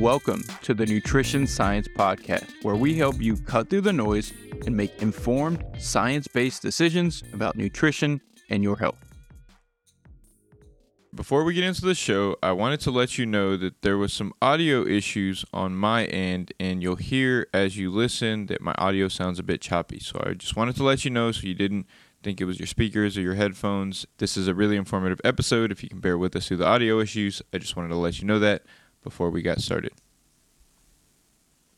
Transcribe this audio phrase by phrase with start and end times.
[0.00, 4.32] Welcome to the Nutrition Science Podcast, where we help you cut through the noise
[4.64, 8.96] and make informed, science based decisions about nutrition and your health.
[11.14, 14.14] Before we get into the show, I wanted to let you know that there was
[14.14, 19.06] some audio issues on my end, and you'll hear as you listen that my audio
[19.08, 20.00] sounds a bit choppy.
[20.00, 21.86] So I just wanted to let you know so you didn't
[22.22, 24.06] think it was your speakers or your headphones.
[24.16, 25.70] This is a really informative episode.
[25.70, 28.18] If you can bear with us through the audio issues, I just wanted to let
[28.18, 28.62] you know that
[29.02, 29.92] before we got started.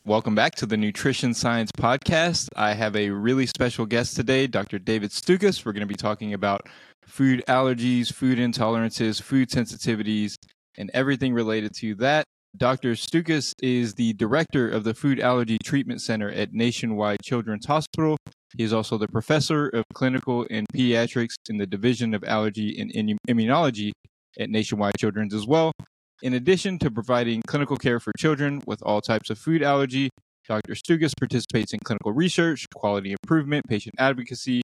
[0.04, 2.48] Welcome back to the Nutrition Science Podcast.
[2.56, 4.80] I have a really special guest today, Dr.
[4.80, 5.64] David Stukus.
[5.64, 6.68] We're going to be talking about
[7.06, 10.34] food allergies, food intolerances, food sensitivities,
[10.76, 12.24] and everything related to that.
[12.56, 12.92] Dr.
[12.92, 18.16] Stukus is the director of the Food Allergy Treatment Center at Nationwide Children's Hospital.
[18.56, 23.18] He is also the professor of clinical and pediatrics in the Division of Allergy and
[23.28, 23.92] Immunology
[24.38, 25.72] at Nationwide Children's as well.
[26.22, 30.08] In addition to providing clinical care for children with all types of food allergy,
[30.46, 30.74] Dr.
[30.74, 34.62] Stukus participates in clinical research, quality improvement, patient advocacy,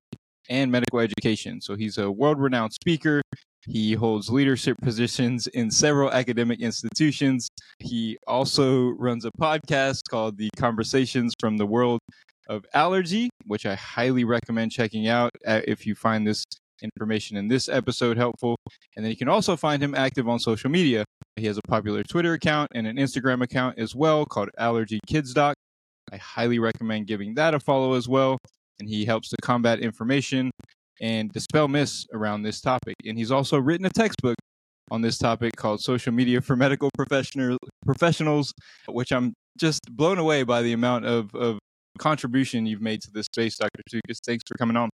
[0.48, 1.60] and medical education.
[1.60, 3.22] So he's a world renowned speaker.
[3.66, 7.48] He holds leadership positions in several academic institutions.
[7.80, 11.98] He also runs a podcast called The Conversations from the World
[12.48, 16.44] of Allergy, which I highly recommend checking out uh, if you find this
[16.82, 18.56] information in this episode helpful.
[18.94, 21.04] And then you can also find him active on social media.
[21.38, 25.32] He has a popular Twitter account and an Instagram account as well called Allergy Kids
[25.32, 25.54] Doc.
[26.12, 28.38] I highly recommend giving that a follow as well.
[28.80, 30.50] And he helps to combat information
[31.00, 32.94] and dispel myths around this topic.
[33.04, 34.36] And he's also written a textbook
[34.90, 38.52] on this topic called Social Media for Medical Professional, Professionals,
[38.88, 41.58] which I'm just blown away by the amount of, of
[41.98, 43.82] contribution you've made to this space, Dr.
[43.92, 44.18] Stukus.
[44.24, 44.88] Thanks for coming on.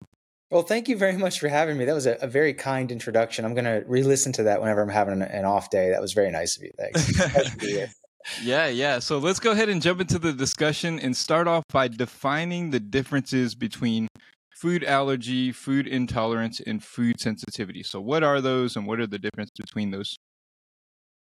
[0.55, 1.85] Well, thank you very much for having me.
[1.85, 3.45] That was a, a very kind introduction.
[3.45, 5.91] I'm going to re-listen to that whenever I'm having an, an off day.
[5.91, 6.71] That was very nice of you.
[6.79, 7.61] Thanks.
[8.43, 9.01] yeah, yeah.
[9.01, 12.79] So let's go ahead and jump into the discussion and start off by defining the
[12.79, 14.07] differences between
[14.55, 17.83] food allergy, food intolerance, and food sensitivity.
[17.83, 20.17] So, what are those, and what are the difference between those?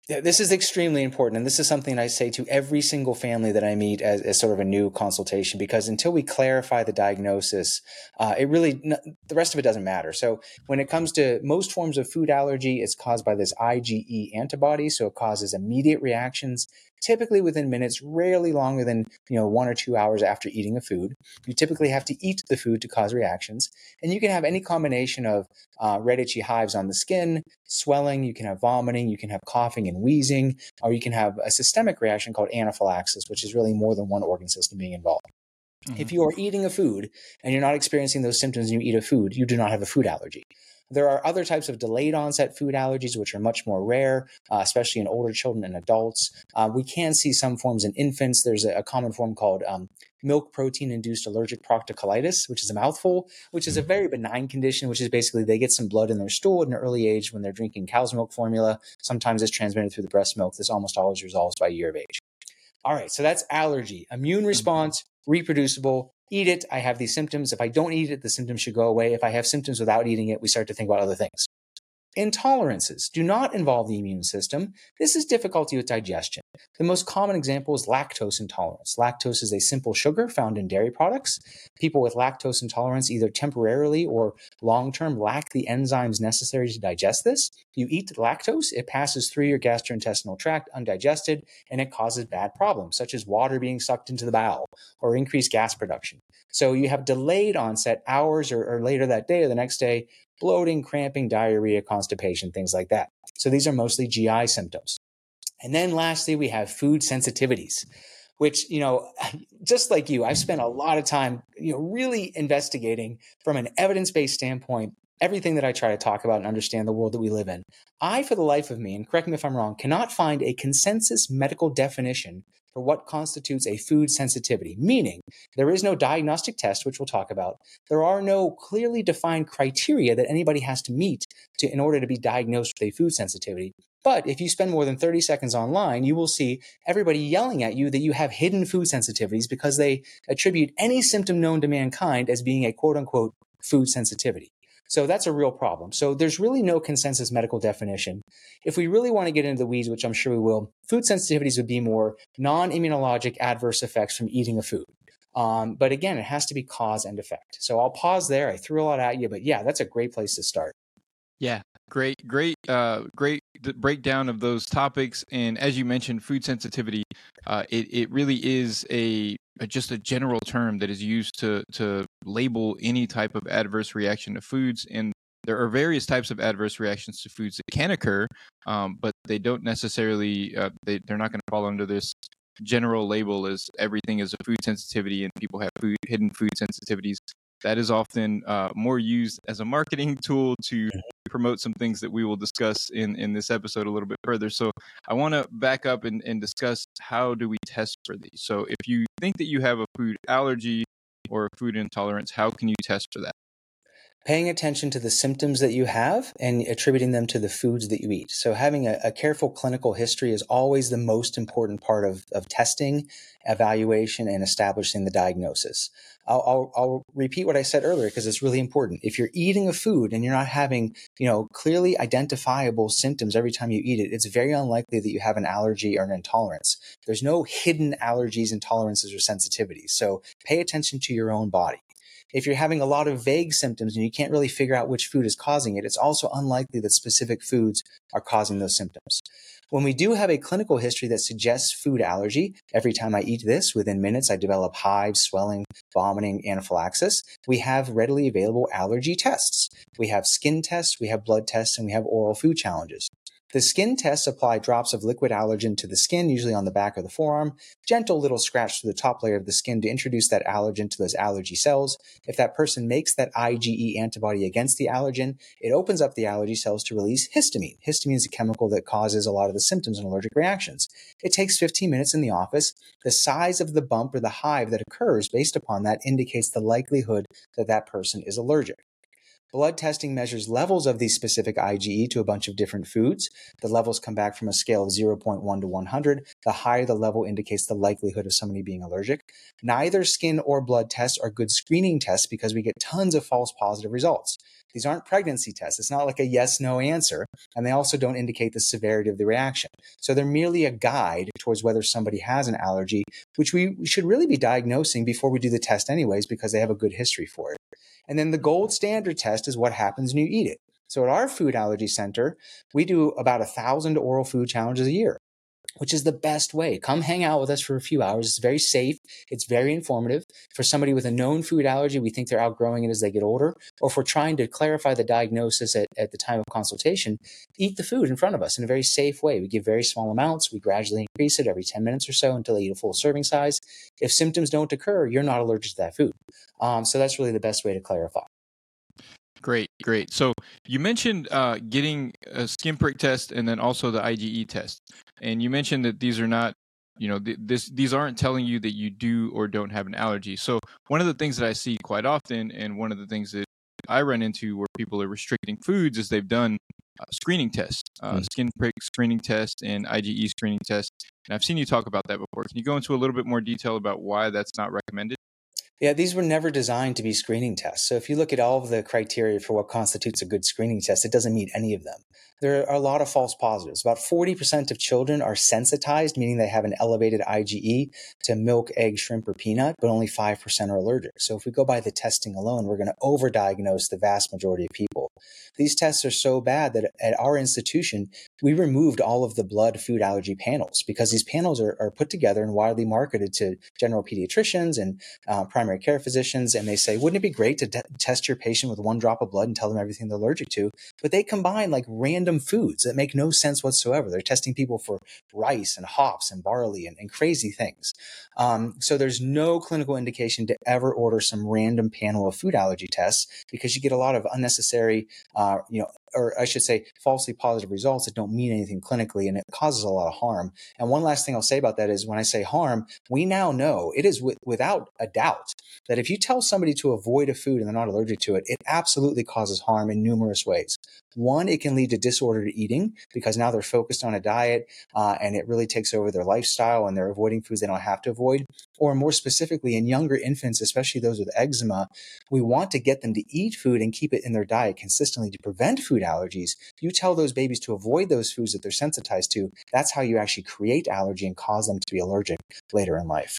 [0.09, 1.39] This is extremely important.
[1.39, 4.39] And this is something I say to every single family that I meet as, as
[4.39, 7.83] sort of a new consultation, because until we clarify the diagnosis,
[8.21, 10.13] uh, it really, the rest of it doesn't matter.
[10.13, 14.31] So when it comes to most forms of food allergy, it's caused by this IgE
[14.33, 14.91] antibody.
[14.91, 16.69] So it causes immediate reactions
[17.07, 20.81] typically within minutes, rarely longer than you know one or two hours after eating a
[20.81, 21.15] food.
[21.47, 23.71] You typically have to eat the food to cause reactions,
[24.03, 25.47] and you can have any combination of
[25.81, 28.25] uh, red itchy hives on the skin, swelling.
[28.25, 29.09] You can have vomiting.
[29.09, 33.29] You can have coughing and wheezing, or you can have a systemic reaction called anaphylaxis,
[33.29, 35.27] which is really more than one organ system being involved.
[35.87, 36.01] Mm-hmm.
[36.01, 37.11] If you are eating a food
[37.45, 39.83] and you're not experiencing those symptoms and you eat a food, you do not have
[39.83, 40.43] a food allergy.
[40.91, 44.59] There are other types of delayed onset food allergies, which are much more rare, uh,
[44.59, 46.31] especially in older children and adults.
[46.55, 48.43] Uh, we can see some forms in infants.
[48.45, 49.89] There's a, a common form called um,
[50.23, 53.89] milk protein induced allergic proctocolitis, which is a mouthful, which is a mm-hmm.
[53.89, 56.75] very benign condition, which is basically they get some blood in their stool at an
[56.75, 58.79] early age when they're drinking cow's milk formula.
[59.03, 60.57] Sometimes it's transmitted through the breast milk.
[60.57, 62.21] This almost always resolves by a year of age.
[62.85, 64.07] All right, so that's allergy.
[64.11, 64.49] Immune mm-hmm.
[64.49, 67.53] response, reproducible, eat it, I have these symptoms.
[67.53, 69.15] If I don't eat it, the symptoms should go away.
[69.15, 71.47] If I have symptoms without eating it, we start to think about other things.
[72.17, 74.73] Intolerances do not involve the immune system.
[74.99, 76.43] This is difficulty with digestion.
[76.79, 78.97] The most common example is lactose intolerance.
[78.99, 81.39] Lactose is a simple sugar found in dairy products.
[81.79, 84.33] People with lactose intolerance either temporarily or
[84.63, 87.51] long term lack the enzymes necessary to digest this.
[87.75, 92.97] You eat lactose, it passes through your gastrointestinal tract undigested, and it causes bad problems,
[92.97, 94.71] such as water being sucked into the bowel
[95.03, 96.23] or increased gas production.
[96.49, 100.09] So you have delayed onset hours or, or later that day or the next day
[100.41, 103.09] bloating, cramping, diarrhea, constipation, things like that.
[103.35, 104.99] So these are mostly GI symptoms.
[105.63, 107.87] And then lastly, we have food sensitivities,
[108.39, 109.11] which, you know,
[109.63, 113.69] just like you, I've spent a lot of time, you know, really investigating from an
[113.79, 117.21] evidence based standpoint everything that I try to talk about and understand the world that
[117.21, 117.63] we live in.
[118.01, 120.53] I, for the life of me, and correct me if I'm wrong, cannot find a
[120.53, 122.45] consensus medical definition
[122.77, 125.23] for what constitutes a food sensitivity, meaning
[125.57, 127.57] there is no diagnostic test, which we'll talk about.
[127.89, 131.25] There are no clearly defined criteria that anybody has to meet
[131.61, 133.73] to, in order to be diagnosed with a food sensitivity.
[134.05, 137.77] But if you spend more than 30 seconds online, you will see everybody yelling at
[137.77, 142.29] you that you have hidden food sensitivities because they attribute any symptom known to mankind
[142.29, 143.33] as being a quote unquote
[143.63, 144.53] food sensitivity.
[144.89, 145.93] So that's a real problem.
[145.93, 148.23] So there's really no consensus medical definition.
[148.65, 151.05] If we really want to get into the weeds, which I'm sure we will, food
[151.05, 154.85] sensitivities would be more non immunologic adverse effects from eating a food.
[155.35, 157.59] Um, but again, it has to be cause and effect.
[157.61, 158.49] So I'll pause there.
[158.49, 160.73] I threw a lot at you, but yeah, that's a great place to start.
[161.39, 163.45] Yeah, Great, great, uh, great
[163.77, 165.25] breakdown of those topics.
[165.31, 167.05] And as you mentioned, food sensitivity,
[167.47, 169.37] uh, it it really is a, a,
[169.67, 174.35] just a general term that is used to to label any type of adverse reaction
[174.35, 174.87] to foods.
[174.91, 175.13] And
[175.45, 178.27] there are various types of adverse reactions to foods that can occur,
[178.67, 182.15] um, but they don't necessarily uh, they they're not going to fall under this
[182.63, 187.19] general label as everything is a food sensitivity and people have food hidden food sensitivities
[187.63, 191.01] that is often uh, more used as a marketing tool to mm-hmm.
[191.29, 194.51] promote some things that we will discuss in, in this episode a little bit further.
[194.51, 194.71] So
[195.09, 198.43] I want to back up and, and discuss how do we test for these.
[198.43, 200.85] So if you think that you have a food allergy
[201.31, 203.33] or a food intolerance, how can you test for that?
[204.27, 208.01] Paying attention to the symptoms that you have and attributing them to the foods that
[208.01, 208.29] you eat.
[208.33, 212.49] So having a, a, careful clinical history is always the most important part of, of
[212.49, 213.09] testing,
[213.45, 215.91] evaluation, and establishing the diagnosis.
[216.27, 218.99] I'll, I'll, I'll repeat what I said earlier because it's really important.
[219.05, 223.53] If you're eating a food and you're not having, you know, clearly identifiable symptoms every
[223.53, 226.79] time you eat it, it's very unlikely that you have an allergy or an intolerance.
[227.07, 229.91] There's no hidden allergies, intolerances, or sensitivities.
[229.91, 231.79] So pay attention to your own body.
[232.33, 235.07] If you're having a lot of vague symptoms and you can't really figure out which
[235.07, 237.83] food is causing it, it's also unlikely that specific foods
[238.13, 239.23] are causing those symptoms.
[239.71, 243.43] When we do have a clinical history that suggests food allergy, every time I eat
[243.45, 247.23] this, within minutes, I develop hives, swelling, vomiting, anaphylaxis.
[247.49, 249.69] We have readily available allergy tests.
[249.99, 253.09] We have skin tests, we have blood tests, and we have oral food challenges.
[253.57, 256.99] The skin tests apply drops of liquid allergen to the skin, usually on the back
[256.99, 257.55] of the forearm,
[257.89, 260.99] gentle little scratch to the top layer of the skin to introduce that allergen to
[260.99, 261.97] those allergy cells.
[262.27, 266.55] If that person makes that IgE antibody against the allergen, it opens up the allergy
[266.55, 267.79] cells to release histamine.
[267.83, 270.91] Histamine is a chemical that causes a lot of the symptoms and allergic reactions.
[271.23, 272.75] It takes 15 minutes in the office.
[273.05, 276.61] The size of the bump or the hive that occurs based upon that indicates the
[276.61, 277.25] likelihood
[277.57, 278.85] that that person is allergic.
[279.53, 283.31] Blood testing measures levels of these specific IgE to a bunch of different foods.
[283.63, 286.27] The levels come back from a scale of 0.1 to 100.
[286.45, 289.33] The higher the level indicates the likelihood of somebody being allergic.
[289.63, 293.53] Neither skin or blood tests are good screening tests because we get tons of false
[293.59, 294.37] positive results.
[294.75, 295.79] These aren't pregnancy tests.
[295.79, 297.27] It's not like a yes no answer.
[297.55, 299.71] And they also don't indicate the severity of the reaction.
[300.01, 303.05] So they're merely a guide towards whether somebody has an allergy,
[303.37, 306.71] which we should really be diagnosing before we do the test, anyways, because they have
[306.71, 307.59] a good history for it.
[308.09, 310.59] And then the gold standard test is what happens when you eat it.
[310.89, 312.37] So at our food allergy center,
[312.73, 315.19] we do about a thousand oral food challenges a year
[315.79, 316.79] which is the best way.
[316.79, 318.27] Come hang out with us for a few hours.
[318.27, 318.99] It's very safe.
[319.31, 320.25] It's very informative.
[320.55, 323.23] For somebody with a known food allergy, we think they're outgrowing it as they get
[323.23, 323.55] older.
[323.81, 327.19] Or if we're trying to clarify the diagnosis at, at the time of consultation,
[327.59, 329.41] eat the food in front of us in a very safe way.
[329.41, 330.53] We give very small amounts.
[330.53, 333.25] We gradually increase it every 10 minutes or so until they eat a full serving
[333.25, 333.61] size.
[334.01, 336.13] If symptoms don't occur, you're not allergic to that food.
[336.61, 338.23] Um, so that's really the best way to clarify.
[339.43, 340.13] Great, great.
[340.13, 340.33] So
[340.67, 344.81] you mentioned uh, getting a skin prick test and then also the IgE test,
[345.21, 346.55] and you mentioned that these are not,
[346.99, 349.95] you know, th- this these aren't telling you that you do or don't have an
[349.95, 350.37] allergy.
[350.37, 353.33] So one of the things that I see quite often, and one of the things
[353.33, 353.45] that
[353.89, 356.57] I run into where people are restricting foods is they've done
[356.99, 358.25] uh, screening tests, uh, mm.
[358.25, 360.93] skin prick screening test, and IgE screening test.
[361.29, 362.45] And I've seen you talk about that before.
[362.45, 365.17] Can you go into a little bit more detail about why that's not recommended?
[365.79, 367.87] Yeah, these were never designed to be screening tests.
[367.87, 370.81] So if you look at all of the criteria for what constitutes a good screening
[370.81, 371.99] test, it doesn't meet any of them.
[372.41, 373.83] There are a lot of false positives.
[373.83, 377.91] About 40% of children are sensitized, meaning they have an elevated IgE
[378.25, 381.19] to milk, egg, shrimp, or peanut, but only 5% are allergic.
[381.19, 384.65] So if we go by the testing alone, we're going to overdiagnose the vast majority
[384.65, 385.13] of people.
[385.57, 388.11] These tests are so bad that at our institution,
[388.43, 392.11] we removed all of the blood food allergy panels because these panels are, are put
[392.11, 396.55] together and widely marketed to general pediatricians and uh, primary care physicians.
[396.55, 399.31] And they say, wouldn't it be great to test your patient with one drop of
[399.31, 400.71] blood and tell them everything they're allergic to?
[401.03, 404.11] But they combine like random foods that make no sense whatsoever.
[404.11, 404.99] They're testing people for
[405.33, 407.95] rice and hops and barley and, and crazy things.
[408.37, 412.87] Um, so there's no clinical indication to ever order some random panel of food allergy
[412.87, 416.87] tests because you get a lot of unnecessary, uh, you know, or I should say,
[417.03, 420.53] falsely positive results that don't mean anything clinically, and it causes a lot of harm.
[420.79, 423.53] And one last thing I'll say about that is when I say harm, we now
[423.53, 425.53] know it is w- without a doubt
[425.89, 428.45] that if you tell somebody to avoid a food and they're not allergic to it,
[428.47, 430.77] it absolutely causes harm in numerous ways.
[431.17, 435.17] One, it can lead to disordered eating because now they're focused on a diet uh,
[435.19, 438.11] and it really takes over their lifestyle and they're avoiding foods they don't have to
[438.11, 438.45] avoid.
[438.79, 441.89] Or more specifically, in younger infants, especially those with eczema,
[442.31, 445.31] we want to get them to eat food and keep it in their diet consistently
[445.31, 446.57] to prevent food allergies.
[446.81, 449.51] You tell those babies to avoid those foods that they're sensitized to.
[449.73, 452.39] That's how you actually create allergy and cause them to be allergic
[452.73, 453.39] later in life.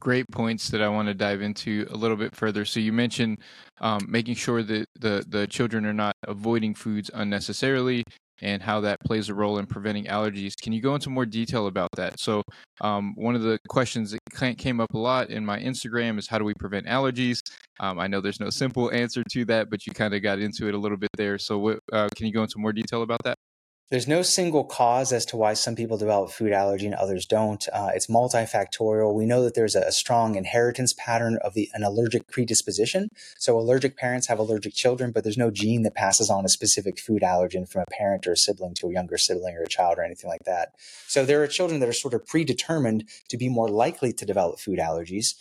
[0.00, 2.64] great points that I want to dive into a little bit further.
[2.64, 3.38] So you mentioned
[3.80, 8.04] um, making sure that the the children are not avoiding foods unnecessarily
[8.42, 10.54] and how that plays a role in preventing allergies.
[10.60, 12.18] Can you go into more detail about that?
[12.20, 12.42] So,
[12.80, 16.38] um, one of the questions that came up a lot in my Instagram is how
[16.38, 17.40] do we prevent allergies?
[17.80, 20.68] Um, I know there's no simple answer to that, but you kind of got into
[20.68, 21.38] it a little bit there.
[21.38, 23.36] So, what, uh, can you go into more detail about that?
[23.90, 27.66] There's no single cause as to why some people develop food allergy and others don't.
[27.72, 29.12] Uh, it's multifactorial.
[29.12, 33.10] We know that there's a, strong inheritance pattern of the, an allergic predisposition.
[33.36, 37.00] So allergic parents have allergic children, but there's no gene that passes on a specific
[37.00, 39.98] food allergen from a parent or a sibling to a younger sibling or a child
[39.98, 40.74] or anything like that.
[41.08, 44.60] So there are children that are sort of predetermined to be more likely to develop
[44.60, 45.34] food allergies.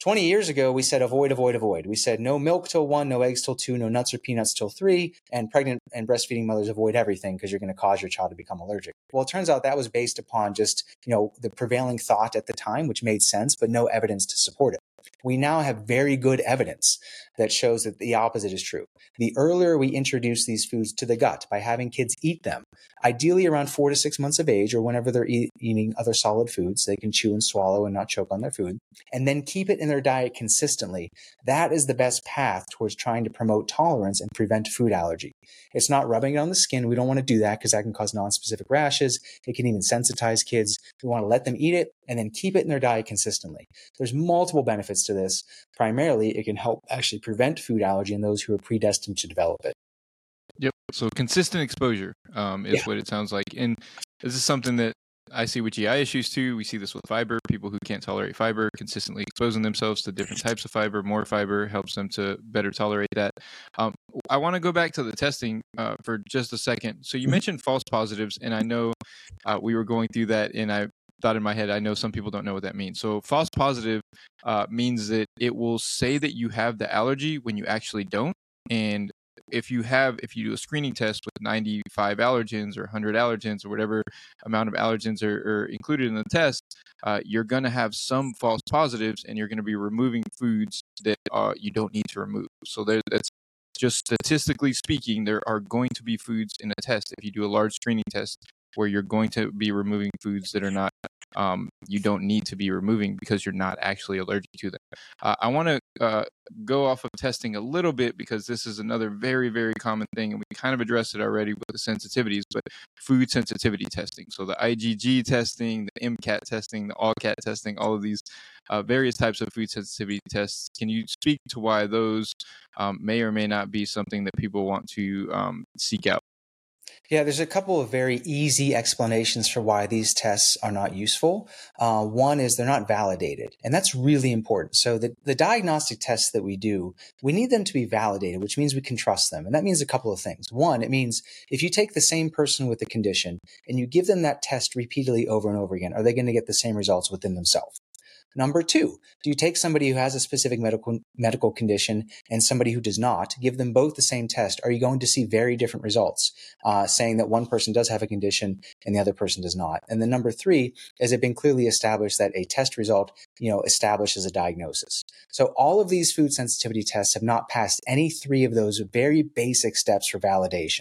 [0.00, 1.86] 20 years ago, we said avoid, avoid, avoid.
[1.86, 4.68] We said no milk till one, no eggs till two, no nuts or peanuts till
[4.68, 8.30] three, and pregnant and breastfeeding mothers avoid everything because you're going to cause your child
[8.30, 8.94] to become allergic.
[9.12, 12.46] Well, it turns out that was based upon just, you know, the prevailing thought at
[12.46, 14.80] the time, which made sense, but no evidence to support it.
[15.24, 16.98] We now have very good evidence
[17.38, 18.84] that shows that the opposite is true.
[19.18, 22.64] The earlier we introduce these foods to the gut by having kids eat them,
[23.04, 26.50] ideally around four to six months of age or whenever they're eat, eating other solid
[26.50, 28.78] foods, they can chew and swallow and not choke on their food,
[29.12, 31.10] and then keep it in their diet consistently.
[31.44, 35.32] That is the best path towards trying to promote tolerance and prevent food allergy.
[35.72, 36.88] It's not rubbing it on the skin.
[36.88, 39.20] We don't want to do that because that can cause nonspecific rashes.
[39.46, 40.78] It can even sensitize kids.
[41.02, 43.66] We want to let them eat it and then keep it in their diet consistently.
[43.98, 45.44] There's multiple benefits to this.
[45.76, 49.64] Primarily, it can help actually prevent food allergy in those who are predestined to develop
[49.64, 49.74] it.
[50.58, 50.72] Yep.
[50.92, 52.84] So consistent exposure um, is yeah.
[52.84, 53.76] what it sounds like, and
[54.20, 54.92] this is something that
[55.32, 56.56] I see with GI issues too.
[56.56, 57.38] We see this with fiber.
[57.48, 61.02] People who can't tolerate fiber consistently exposing themselves to different types of fiber.
[61.02, 63.32] More fiber helps them to better tolerate that.
[63.78, 63.94] Um,
[64.30, 67.02] I want to go back to the testing uh, for just a second.
[67.02, 67.32] So you mm-hmm.
[67.32, 68.92] mentioned false positives, and I know
[69.44, 70.88] uh, we were going through that, and I
[71.22, 73.00] thought in my head, I know some people don't know what that means.
[73.00, 74.02] So false positive
[74.44, 78.34] uh, means that it will say that you have the allergy when you actually don't.
[78.70, 79.10] And
[79.52, 83.64] if you have, if you do a screening test with 95 allergens or 100 allergens
[83.64, 84.02] or whatever
[84.44, 86.62] amount of allergens are, are included in the test,
[87.02, 90.82] uh, you're going to have some false positives and you're going to be removing foods
[91.02, 92.46] that uh, you don't need to remove.
[92.64, 93.28] So there, that's
[93.76, 97.12] just statistically speaking, there are going to be foods in a test.
[97.18, 98.38] If you do a large screening test,
[98.76, 100.92] where you're going to be removing foods that are not
[101.36, 104.80] um, you don't need to be removing because you're not actually allergic to them.
[105.22, 106.24] Uh, I want to uh,
[106.64, 110.32] go off of testing a little bit because this is another very, very common thing,
[110.32, 112.62] and we kind of addressed it already with the sensitivities, but
[112.96, 114.26] food sensitivity testing.
[114.30, 118.22] So the IgG testing, the MCAT testing, the ALCAT testing, all of these
[118.70, 120.68] uh, various types of food sensitivity tests.
[120.78, 122.32] Can you speak to why those
[122.76, 126.22] um, may or may not be something that people want to um, seek out?
[127.10, 131.48] Yeah, there's a couple of very easy explanations for why these tests are not useful.
[131.78, 134.74] Uh, one is they're not validated, and that's really important.
[134.74, 138.56] So the, the diagnostic tests that we do, we need them to be validated, which
[138.56, 139.44] means we can trust them.
[139.44, 140.50] And that means a couple of things.
[140.50, 143.38] One, it means if you take the same person with the condition
[143.68, 146.32] and you give them that test repeatedly over and over again, are they going to
[146.32, 147.80] get the same results within themselves?
[148.36, 152.72] Number two, do you take somebody who has a specific medical medical condition and somebody
[152.72, 154.60] who does not, give them both the same test?
[154.64, 156.32] Are you going to see very different results,
[156.64, 159.80] uh, saying that one person does have a condition and the other person does not?
[159.88, 163.62] And then number three, has it been clearly established that a test result, you know,
[163.62, 165.04] establishes a diagnosis?
[165.30, 169.22] So all of these food sensitivity tests have not passed any three of those very
[169.22, 170.80] basic steps for validation.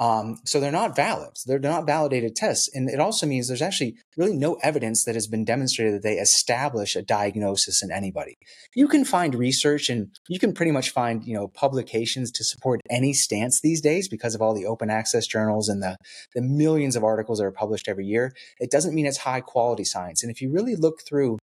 [0.00, 1.36] Um, so they're not valid.
[1.44, 2.70] They're not validated tests.
[2.74, 6.14] And it also means there's actually really no evidence that has been demonstrated that they
[6.14, 8.38] establish a diagnosis in anybody.
[8.74, 12.80] You can find research and you can pretty much find, you know, publications to support
[12.88, 15.98] any stance these days because of all the open access journals and the,
[16.34, 18.32] the millions of articles that are published every year.
[18.58, 20.22] It doesn't mean it's high quality science.
[20.22, 21.38] And if you really look through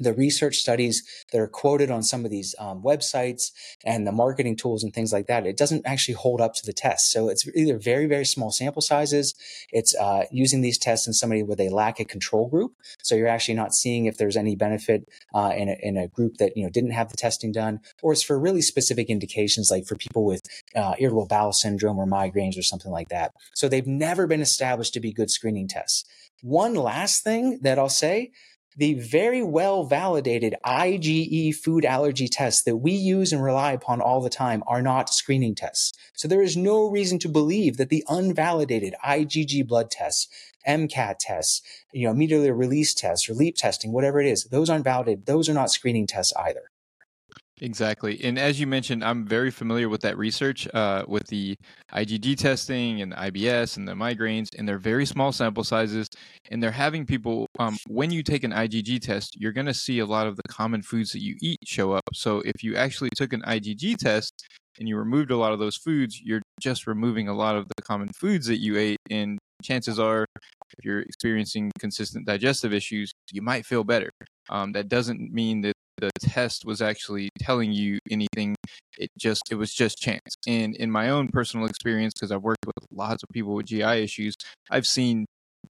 [0.00, 1.02] the research studies
[1.32, 3.50] that are quoted on some of these um, websites
[3.84, 6.72] and the marketing tools and things like that, it doesn't actually hold up to the
[6.72, 7.10] test.
[7.10, 9.34] So it's either very, very small sample sizes.
[9.72, 12.72] It's uh, using these tests in somebody where they lack a control group.
[13.02, 16.36] So you're actually not seeing if there's any benefit uh, in, a, in a group
[16.38, 19.86] that, you know, didn't have the testing done, or it's for really specific indications, like
[19.86, 20.42] for people with
[20.74, 23.32] uh, irritable bowel syndrome or migraines or something like that.
[23.54, 26.04] So they've never been established to be good screening tests.
[26.42, 28.30] One last thing that I'll say
[28.78, 34.20] the very well validated IgE food allergy tests that we use and rely upon all
[34.20, 35.92] the time are not screening tests.
[36.14, 40.28] So there is no reason to believe that the unvalidated IgG blood tests,
[40.66, 41.60] MCAT tests,
[41.92, 45.26] you know, mediator release tests or LEAP testing, whatever it is, those aren't validated.
[45.26, 46.70] Those are not screening tests either.
[47.60, 48.20] Exactly.
[48.22, 51.56] And as you mentioned, I'm very familiar with that research uh, with the
[51.92, 56.08] IgG testing and the IBS and the migraines, and they're very small sample sizes.
[56.50, 59.98] And they're having people, um, when you take an IgG test, you're going to see
[59.98, 62.04] a lot of the common foods that you eat show up.
[62.14, 64.46] So if you actually took an IgG test
[64.78, 67.82] and you removed a lot of those foods, you're just removing a lot of the
[67.82, 68.98] common foods that you ate.
[69.10, 70.26] And chances are,
[70.78, 74.10] if you're experiencing consistent digestive issues, you might feel better.
[74.48, 78.56] Um, that doesn't mean that the test was actually telling you anything.
[78.98, 80.36] It just it was just chance.
[80.46, 83.82] And in my own personal experience, because I've worked with lots of people with GI
[83.82, 84.34] issues,
[84.70, 85.26] I've seen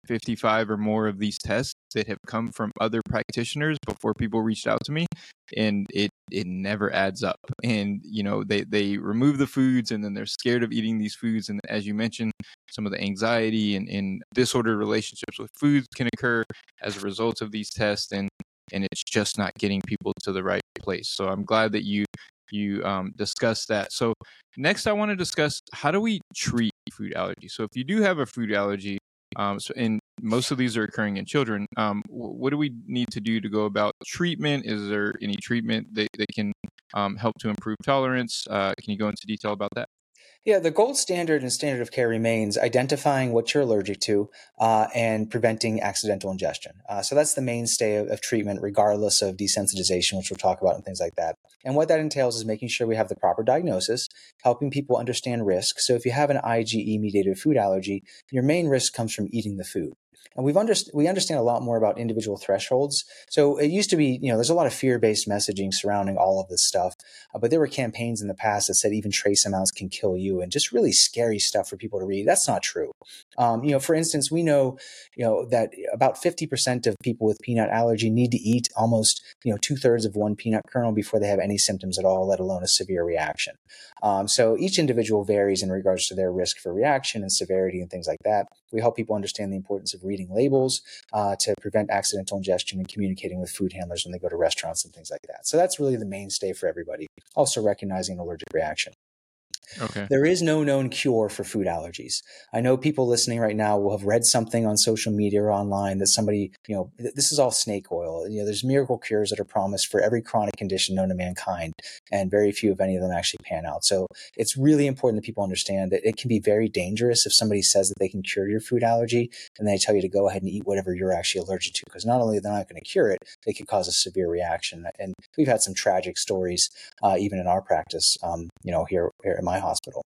[0.06, 4.66] 55 or more of these tests that have come from other practitioners before people reached
[4.66, 5.06] out to me
[5.56, 10.04] and it it never adds up and you know they they remove the foods and
[10.04, 12.32] then they're scared of eating these foods and as you mentioned
[12.70, 16.44] some of the anxiety and, and disordered relationships with foods can occur
[16.82, 18.28] as a result of these tests and
[18.72, 21.08] and it's just not getting people to the right place.
[21.08, 22.04] So I'm glad that you
[22.50, 23.92] you um, discussed that.
[23.92, 24.14] So
[24.56, 27.48] next, I want to discuss how do we treat food allergy.
[27.48, 28.98] So if you do have a food allergy,
[29.36, 33.08] um, so and most of these are occurring in children, um, what do we need
[33.12, 34.66] to do to go about treatment?
[34.66, 36.52] Is there any treatment that, that can
[36.94, 38.46] um, help to improve tolerance?
[38.48, 39.88] Uh, can you go into detail about that?
[40.48, 44.86] Yeah, the gold standard and standard of care remains identifying what you're allergic to uh,
[44.94, 46.72] and preventing accidental ingestion.
[46.88, 50.74] Uh, so that's the mainstay of, of, treatment, regardless of desensitization, which we'll talk about
[50.74, 51.36] and things like that.
[51.66, 54.08] And what that entails is making sure we have the proper diagnosis,
[54.42, 55.80] helping people understand risk.
[55.80, 58.02] So if you have an IgE mediated food allergy,
[58.32, 59.92] your main risk comes from eating the food.
[60.38, 60.56] And we've
[60.94, 63.04] we understand a lot more about individual thresholds.
[63.28, 66.40] So it used to be, you know, there's a lot of fear-based messaging surrounding all
[66.40, 66.94] of this stuff.
[67.34, 70.16] Uh, but there were campaigns in the past that said even trace amounts can kill
[70.16, 72.24] you, and just really scary stuff for people to read.
[72.24, 72.92] That's not true.
[73.36, 74.78] Um, you know, for instance, we know,
[75.16, 79.52] you know, that about 50% of people with peanut allergy need to eat almost, you
[79.52, 82.40] know, two thirds of one peanut kernel before they have any symptoms at all, let
[82.40, 83.54] alone a severe reaction.
[84.02, 87.90] Um, so each individual varies in regards to their risk for reaction and severity and
[87.90, 88.46] things like that.
[88.72, 90.82] We help people understand the importance of reading labels
[91.12, 94.84] uh, to prevent accidental ingestion and communicating with food handlers when they go to restaurants
[94.84, 95.46] and things like that.
[95.46, 97.06] So that's really the mainstay for everybody.
[97.34, 98.92] Also recognizing an allergic reaction.
[99.80, 100.06] Okay.
[100.08, 102.22] There is no known cure for food allergies.
[102.52, 105.98] I know people listening right now will have read something on social media or online
[105.98, 108.28] that somebody, you know, this is all snake oil.
[108.28, 111.72] You know, there's miracle cures that are promised for every chronic condition known to mankind,
[112.10, 113.84] and very few, if any of them, actually pan out.
[113.84, 117.62] So it's really important that people understand that it can be very dangerous if somebody
[117.62, 120.42] says that they can cure your food allergy and they tell you to go ahead
[120.42, 123.10] and eat whatever you're actually allergic to, because not only they're not going to cure
[123.10, 124.86] it, they could cause a severe reaction.
[124.98, 126.70] And we've had some tragic stories,
[127.02, 130.02] uh, even in our practice, um, you know, here, here in my hospital.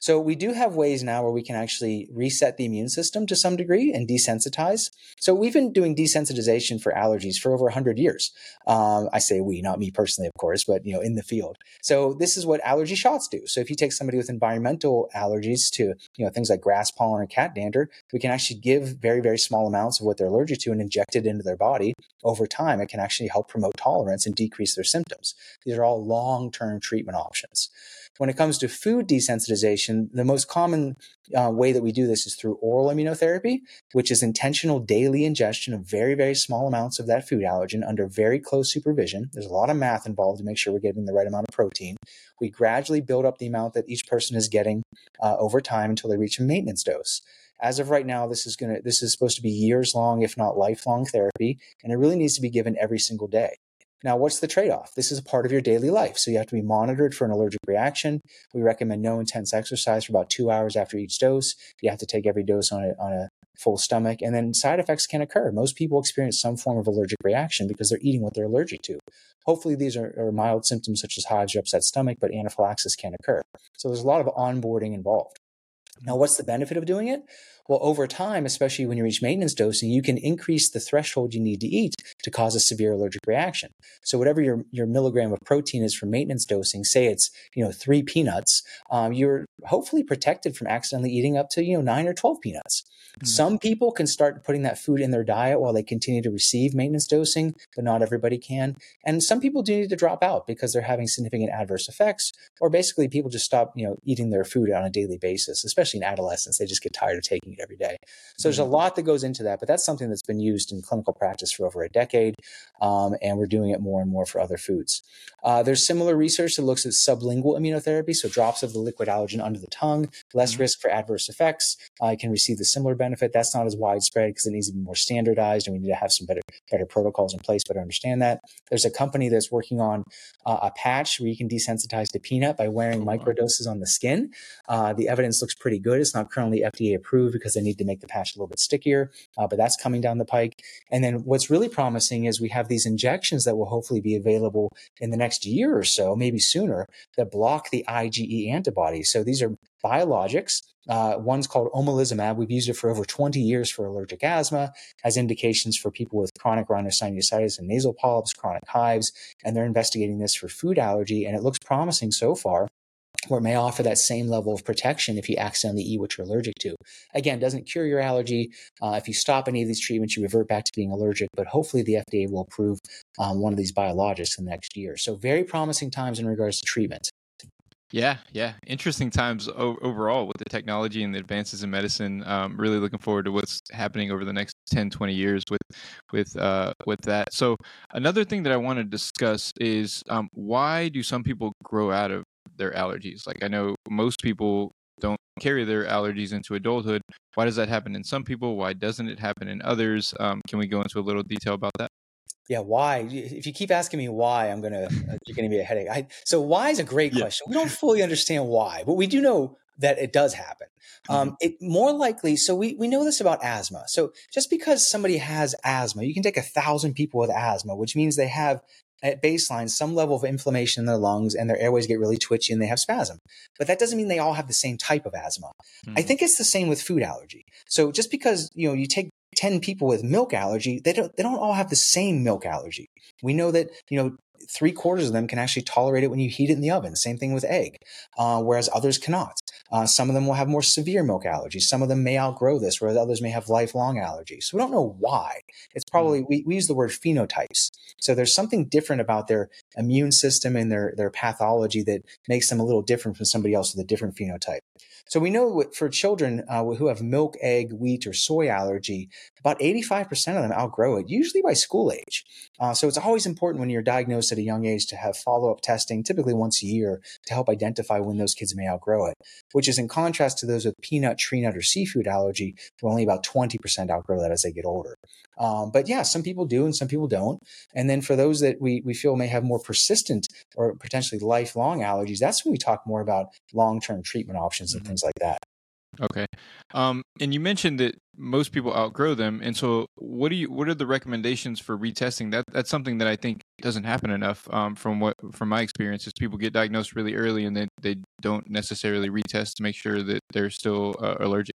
[0.00, 3.36] So we do have ways now where we can actually reset the immune system to
[3.36, 4.90] some degree and desensitize.
[5.18, 8.32] So we've been doing desensitization for allergies for over 100 years.
[8.66, 11.58] Um, I say we, not me personally, of course, but you know, in the field.
[11.82, 13.40] So this is what allergy shots do.
[13.46, 17.22] So if you take somebody with environmental allergies to you know things like grass pollen
[17.22, 20.60] or cat dander, we can actually give very very small amounts of what they're allergic
[20.60, 21.94] to and inject it into their body.
[22.22, 25.34] Over time, it can actually help promote tolerance and decrease their symptoms.
[25.64, 27.70] These are all long term treatment options.
[28.18, 30.96] When it comes to food desensitization, the most common
[31.36, 33.60] uh, way that we do this is through oral immunotherapy,
[33.92, 38.08] which is intentional daily ingestion of very, very small amounts of that food allergen under
[38.08, 39.30] very close supervision.
[39.32, 41.54] There's a lot of math involved to make sure we're getting the right amount of
[41.54, 41.96] protein.
[42.40, 44.82] We gradually build up the amount that each person is getting
[45.22, 47.22] uh, over time until they reach a maintenance dose
[47.60, 50.22] as of right now this is going to this is supposed to be years long
[50.22, 53.56] if not lifelong therapy and it really needs to be given every single day
[54.04, 54.94] now, what's the trade off?
[54.94, 56.18] This is a part of your daily life.
[56.18, 58.20] So you have to be monitored for an allergic reaction.
[58.54, 61.56] We recommend no intense exercise for about two hours after each dose.
[61.82, 64.22] You have to take every dose on a, on a full stomach.
[64.22, 65.50] And then side effects can occur.
[65.50, 69.00] Most people experience some form of allergic reaction because they're eating what they're allergic to.
[69.46, 73.14] Hopefully, these are, are mild symptoms such as hives or upset stomach, but anaphylaxis can
[73.18, 73.42] occur.
[73.76, 75.38] So there's a lot of onboarding involved.
[76.02, 77.22] Now, what's the benefit of doing it?
[77.68, 81.40] Well, over time, especially when you reach maintenance dosing, you can increase the threshold you
[81.40, 83.72] need to eat to cause a severe allergic reaction.
[84.02, 87.70] So whatever your, your milligram of protein is for maintenance dosing, say it's, you know,
[87.70, 92.14] three peanuts, um, you're hopefully protected from accidentally eating up to, you know, nine or
[92.14, 92.84] 12 peanuts.
[93.18, 93.26] Mm-hmm.
[93.26, 96.74] Some people can start putting that food in their diet while they continue to receive
[96.74, 98.76] maintenance dosing, but not everybody can.
[99.04, 102.70] And some people do need to drop out because they're having significant adverse effects, or
[102.70, 106.04] basically people just stop, you know, eating their food on a daily basis, especially in
[106.04, 106.58] adolescence.
[106.58, 107.96] They just get tired of taking every day.
[108.36, 108.72] So there's a mm-hmm.
[108.72, 111.66] lot that goes into that, but that's something that's been used in clinical practice for
[111.66, 112.34] over a decade,
[112.80, 115.02] um, and we're doing it more and more for other foods.
[115.42, 119.42] Uh, there's similar research that looks at sublingual immunotherapy, so drops of the liquid allergen
[119.42, 120.62] under the tongue, less mm-hmm.
[120.62, 121.76] risk for adverse effects.
[122.00, 123.32] Uh, can receive the similar benefit.
[123.32, 125.94] That's not as widespread because it needs to be more standardized, and we need to
[125.94, 126.40] have some better
[126.70, 127.62] better protocols in place.
[127.66, 128.40] Better understand that.
[128.68, 130.04] There's a company that's working on
[130.44, 134.32] uh, a patch where you can desensitize to peanut by wearing microdoses on the skin.
[134.68, 136.00] Uh, the evidence looks pretty good.
[136.00, 138.58] It's not currently FDA approved because they need to make the patch a little bit
[138.58, 140.62] stickier, uh, but that's coming down the pike.
[140.90, 144.70] And then what's really promising is we have these injections that will hopefully be available
[145.00, 149.10] in the next year or so, maybe sooner, that block the IgE antibodies.
[149.10, 150.62] So these are biologics.
[150.88, 152.36] Uh, one's called omalizumab.
[152.36, 156.32] We've used it for over 20 years for allergic asthma, has indications for people with
[156.38, 159.12] chronic rhinosinusitis and nasal polyps, chronic hives,
[159.44, 162.68] and they're investigating this for food allergy, and it looks promising so far
[163.30, 166.54] or may offer that same level of protection if you accidentally eat what you're allergic
[166.60, 166.74] to.
[167.14, 168.50] Again, doesn't cure your allergy.
[168.82, 171.46] Uh, if you stop any of these treatments, you revert back to being allergic, but
[171.46, 172.78] hopefully the FDA will approve
[173.18, 174.96] um, one of these biologics in the next year.
[174.96, 177.10] So, very promising times in regards to treatment.
[177.90, 178.52] Yeah, yeah.
[178.66, 182.22] Interesting times o- overall with the technology and the advances in medicine.
[182.26, 185.60] Um, really looking forward to what's happening over the next 10, 20 years with
[186.12, 187.32] with uh, with that.
[187.32, 187.56] So
[187.92, 192.10] another thing that I want to discuss is um, why do some people grow out
[192.10, 192.24] of
[192.58, 193.26] their allergies?
[193.26, 197.02] Like I know most people don't carry their allergies into adulthood.
[197.34, 198.56] Why does that happen in some people?
[198.56, 200.12] Why doesn't it happen in others?
[200.18, 201.88] Um, can we go into a little detail about that?
[202.48, 203.06] Yeah, why?
[203.10, 205.88] If you keep asking me why, I'm gonna uh, you're gonna be a headache.
[205.90, 207.20] I, so why is a great yeah.
[207.20, 207.46] question.
[207.48, 210.66] We don't fully understand why, but we do know that it does happen.
[211.08, 211.14] Mm-hmm.
[211.14, 212.36] Um, it more likely.
[212.36, 213.84] So we we know this about asthma.
[213.86, 217.94] So just because somebody has asthma, you can take a thousand people with asthma, which
[217.94, 218.62] means they have
[219.02, 222.52] at baseline some level of inflammation in their lungs and their airways get really twitchy
[222.52, 223.18] and they have spasm.
[223.58, 225.52] But that doesn't mean they all have the same type of asthma.
[225.86, 225.98] Mm-hmm.
[225.98, 227.44] I think it's the same with food allergy.
[227.68, 231.22] So just because, you know, you take 10 people with milk allergy, they don't they
[231.22, 232.88] don't all have the same milk allergy.
[233.22, 234.16] We know that, you know,
[234.50, 236.96] three quarters of them can actually tolerate it when you heat it in the oven.
[236.96, 237.78] Same thing with egg,
[238.16, 239.40] uh, whereas others cannot.
[239.70, 241.62] Uh, some of them will have more severe milk allergies.
[241.62, 244.44] Some of them may outgrow this, whereas others may have lifelong allergies.
[244.44, 245.40] So we don't know why.
[245.74, 247.70] It's probably, we, we use the word phenotypes.
[247.98, 252.60] So there's something different about their immune system and their, their pathology that makes them
[252.60, 254.60] a little different from somebody else with a different phenotype.
[255.08, 259.08] So we know for children uh, who have milk, egg, wheat, or soy allergy,
[259.40, 262.24] about 85% of them outgrow it, usually by school age.
[262.60, 265.50] Uh, so it's always important when you're diagnosed at a young age to have follow
[265.50, 269.16] up testing, typically once a year, to help identify when those kids may outgrow it,
[269.52, 273.04] which is in contrast to those with peanut, tree nut, or seafood allergy, where only
[273.04, 274.96] about 20% outgrow that as they get older.
[275.38, 277.40] Um, but yeah, some people do and some people don't.
[277.74, 281.80] And then for those that we, we feel may have more persistent or potentially lifelong
[281.80, 284.88] allergies, that's when we talk more about long term treatment options and mm-hmm.
[284.88, 285.38] things like that.
[286.00, 286.26] Okay.
[286.74, 289.40] Um, and you mentioned that most people outgrow them.
[289.42, 292.30] And so what do you what are the recommendations for retesting?
[292.32, 296.06] That that's something that I think doesn't happen enough um, from what from my experience
[296.06, 300.02] is people get diagnosed really early and then they don't necessarily retest to make sure
[300.02, 301.54] that they're still uh, allergic.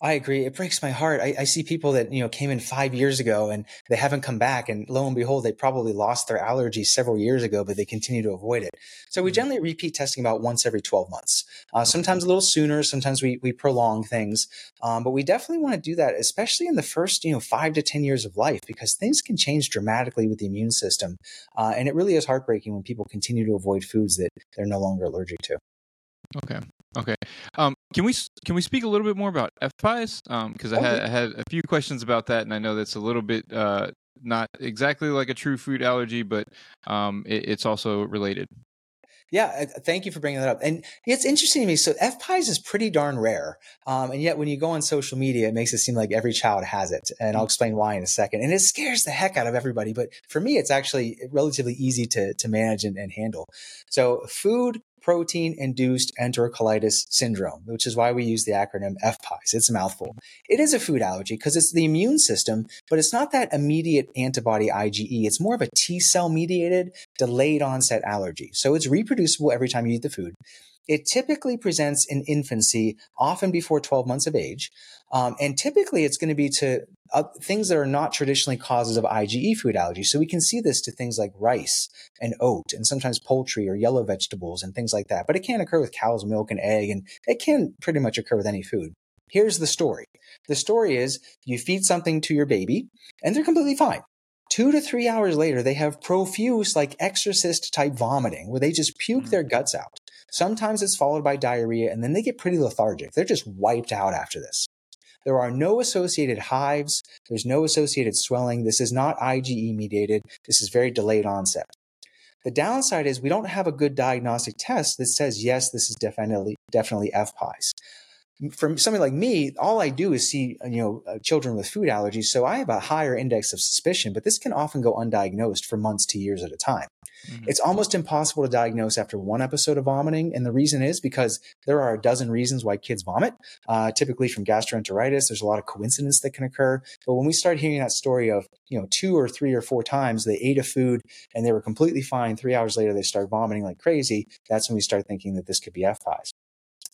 [0.00, 0.44] I agree.
[0.44, 1.20] It breaks my heart.
[1.20, 4.20] I, I, see people that you know came in five years ago and they haven't
[4.20, 7.76] come back, and lo and behold, they probably lost their allergies several years ago, but
[7.76, 8.70] they continue to avoid it.
[9.10, 9.34] So we mm-hmm.
[9.34, 11.44] generally repeat testing about once every twelve months.
[11.74, 12.84] Uh, sometimes a little sooner.
[12.84, 14.46] Sometimes we we prolong things,
[14.82, 17.72] um, but we definitely want to do that, especially in the first you know five
[17.72, 21.16] to ten years of life, because things can change dramatically with the immune system,
[21.56, 24.78] uh, and it really is heartbreaking when people continue to avoid foods that they're no
[24.78, 25.58] longer allergic to.
[26.44, 26.60] Okay.
[26.98, 27.14] Okay.
[27.56, 30.22] Um, can we can we speak a little bit more about FPIES?
[30.52, 32.96] Because um, I had I had a few questions about that, and I know that's
[32.96, 36.48] a little bit uh, not exactly like a true food allergy, but
[36.86, 38.48] um, it, it's also related.
[39.30, 40.60] Yeah, thank you for bringing that up.
[40.62, 41.76] And it's interesting to me.
[41.76, 45.48] So FPIES is pretty darn rare, um, and yet when you go on social media,
[45.48, 47.10] it makes it seem like every child has it.
[47.20, 47.46] And I'll mm.
[47.46, 48.42] explain why in a second.
[48.42, 52.06] And it scares the heck out of everybody, but for me, it's actually relatively easy
[52.06, 53.46] to to manage and, and handle.
[53.90, 59.54] So food protein induced enterocolitis syndrome, which is why we use the acronym FPIES.
[59.54, 60.16] It's a mouthful.
[60.48, 64.08] It is a food allergy because it's the immune system, but it's not that immediate
[64.16, 65.26] antibody IgE.
[65.26, 68.50] It's more of a T cell mediated delayed onset allergy.
[68.52, 70.34] So it's reproducible every time you eat the food.
[70.88, 74.70] It typically presents in infancy, often before 12 months of age.
[75.12, 76.80] Um, and typically it's going to be to
[77.12, 80.04] uh, things that are not traditionally causes of IgE food allergy.
[80.04, 81.88] So we can see this to things like rice
[82.20, 85.26] and oat and sometimes poultry or yellow vegetables and things like that.
[85.26, 88.36] But it can occur with cow's milk and egg, and it can pretty much occur
[88.36, 88.92] with any food.
[89.30, 90.06] Here's the story.
[90.48, 92.88] The story is you feed something to your baby
[93.22, 94.02] and they're completely fine.
[94.50, 98.98] Two to three hours later, they have profuse, like exorcist type vomiting where they just
[98.98, 99.30] puke mm-hmm.
[99.30, 99.98] their guts out.
[100.30, 103.12] Sometimes it's followed by diarrhea and then they get pretty lethargic.
[103.12, 104.66] They're just wiped out after this.
[105.28, 107.02] There are no associated hives.
[107.28, 108.64] There's no associated swelling.
[108.64, 110.22] This is not IgE mediated.
[110.46, 111.66] This is very delayed onset.
[112.46, 115.96] The downside is we don't have a good diagnostic test that says, yes, this is
[115.96, 117.72] definitely, definitely FPIES
[118.52, 121.88] for somebody like me, all I do is see you know uh, children with food
[121.88, 124.12] allergies, so I have a higher index of suspicion.
[124.12, 126.86] But this can often go undiagnosed for months to years at a time.
[127.26, 127.44] Mm-hmm.
[127.46, 130.34] It's almost impossible to diagnose after one episode of vomiting.
[130.34, 133.34] And the reason is because there are a dozen reasons why kids vomit,
[133.68, 135.28] uh, typically from gastroenteritis.
[135.28, 136.82] There's a lot of coincidence that can occur.
[137.06, 139.82] But when we start hearing that story of, you know, two or three or four
[139.82, 141.02] times they ate a food
[141.34, 144.74] and they were completely fine, three hours later they start vomiting like crazy, that's when
[144.74, 146.32] we start thinking that this could be FPIES.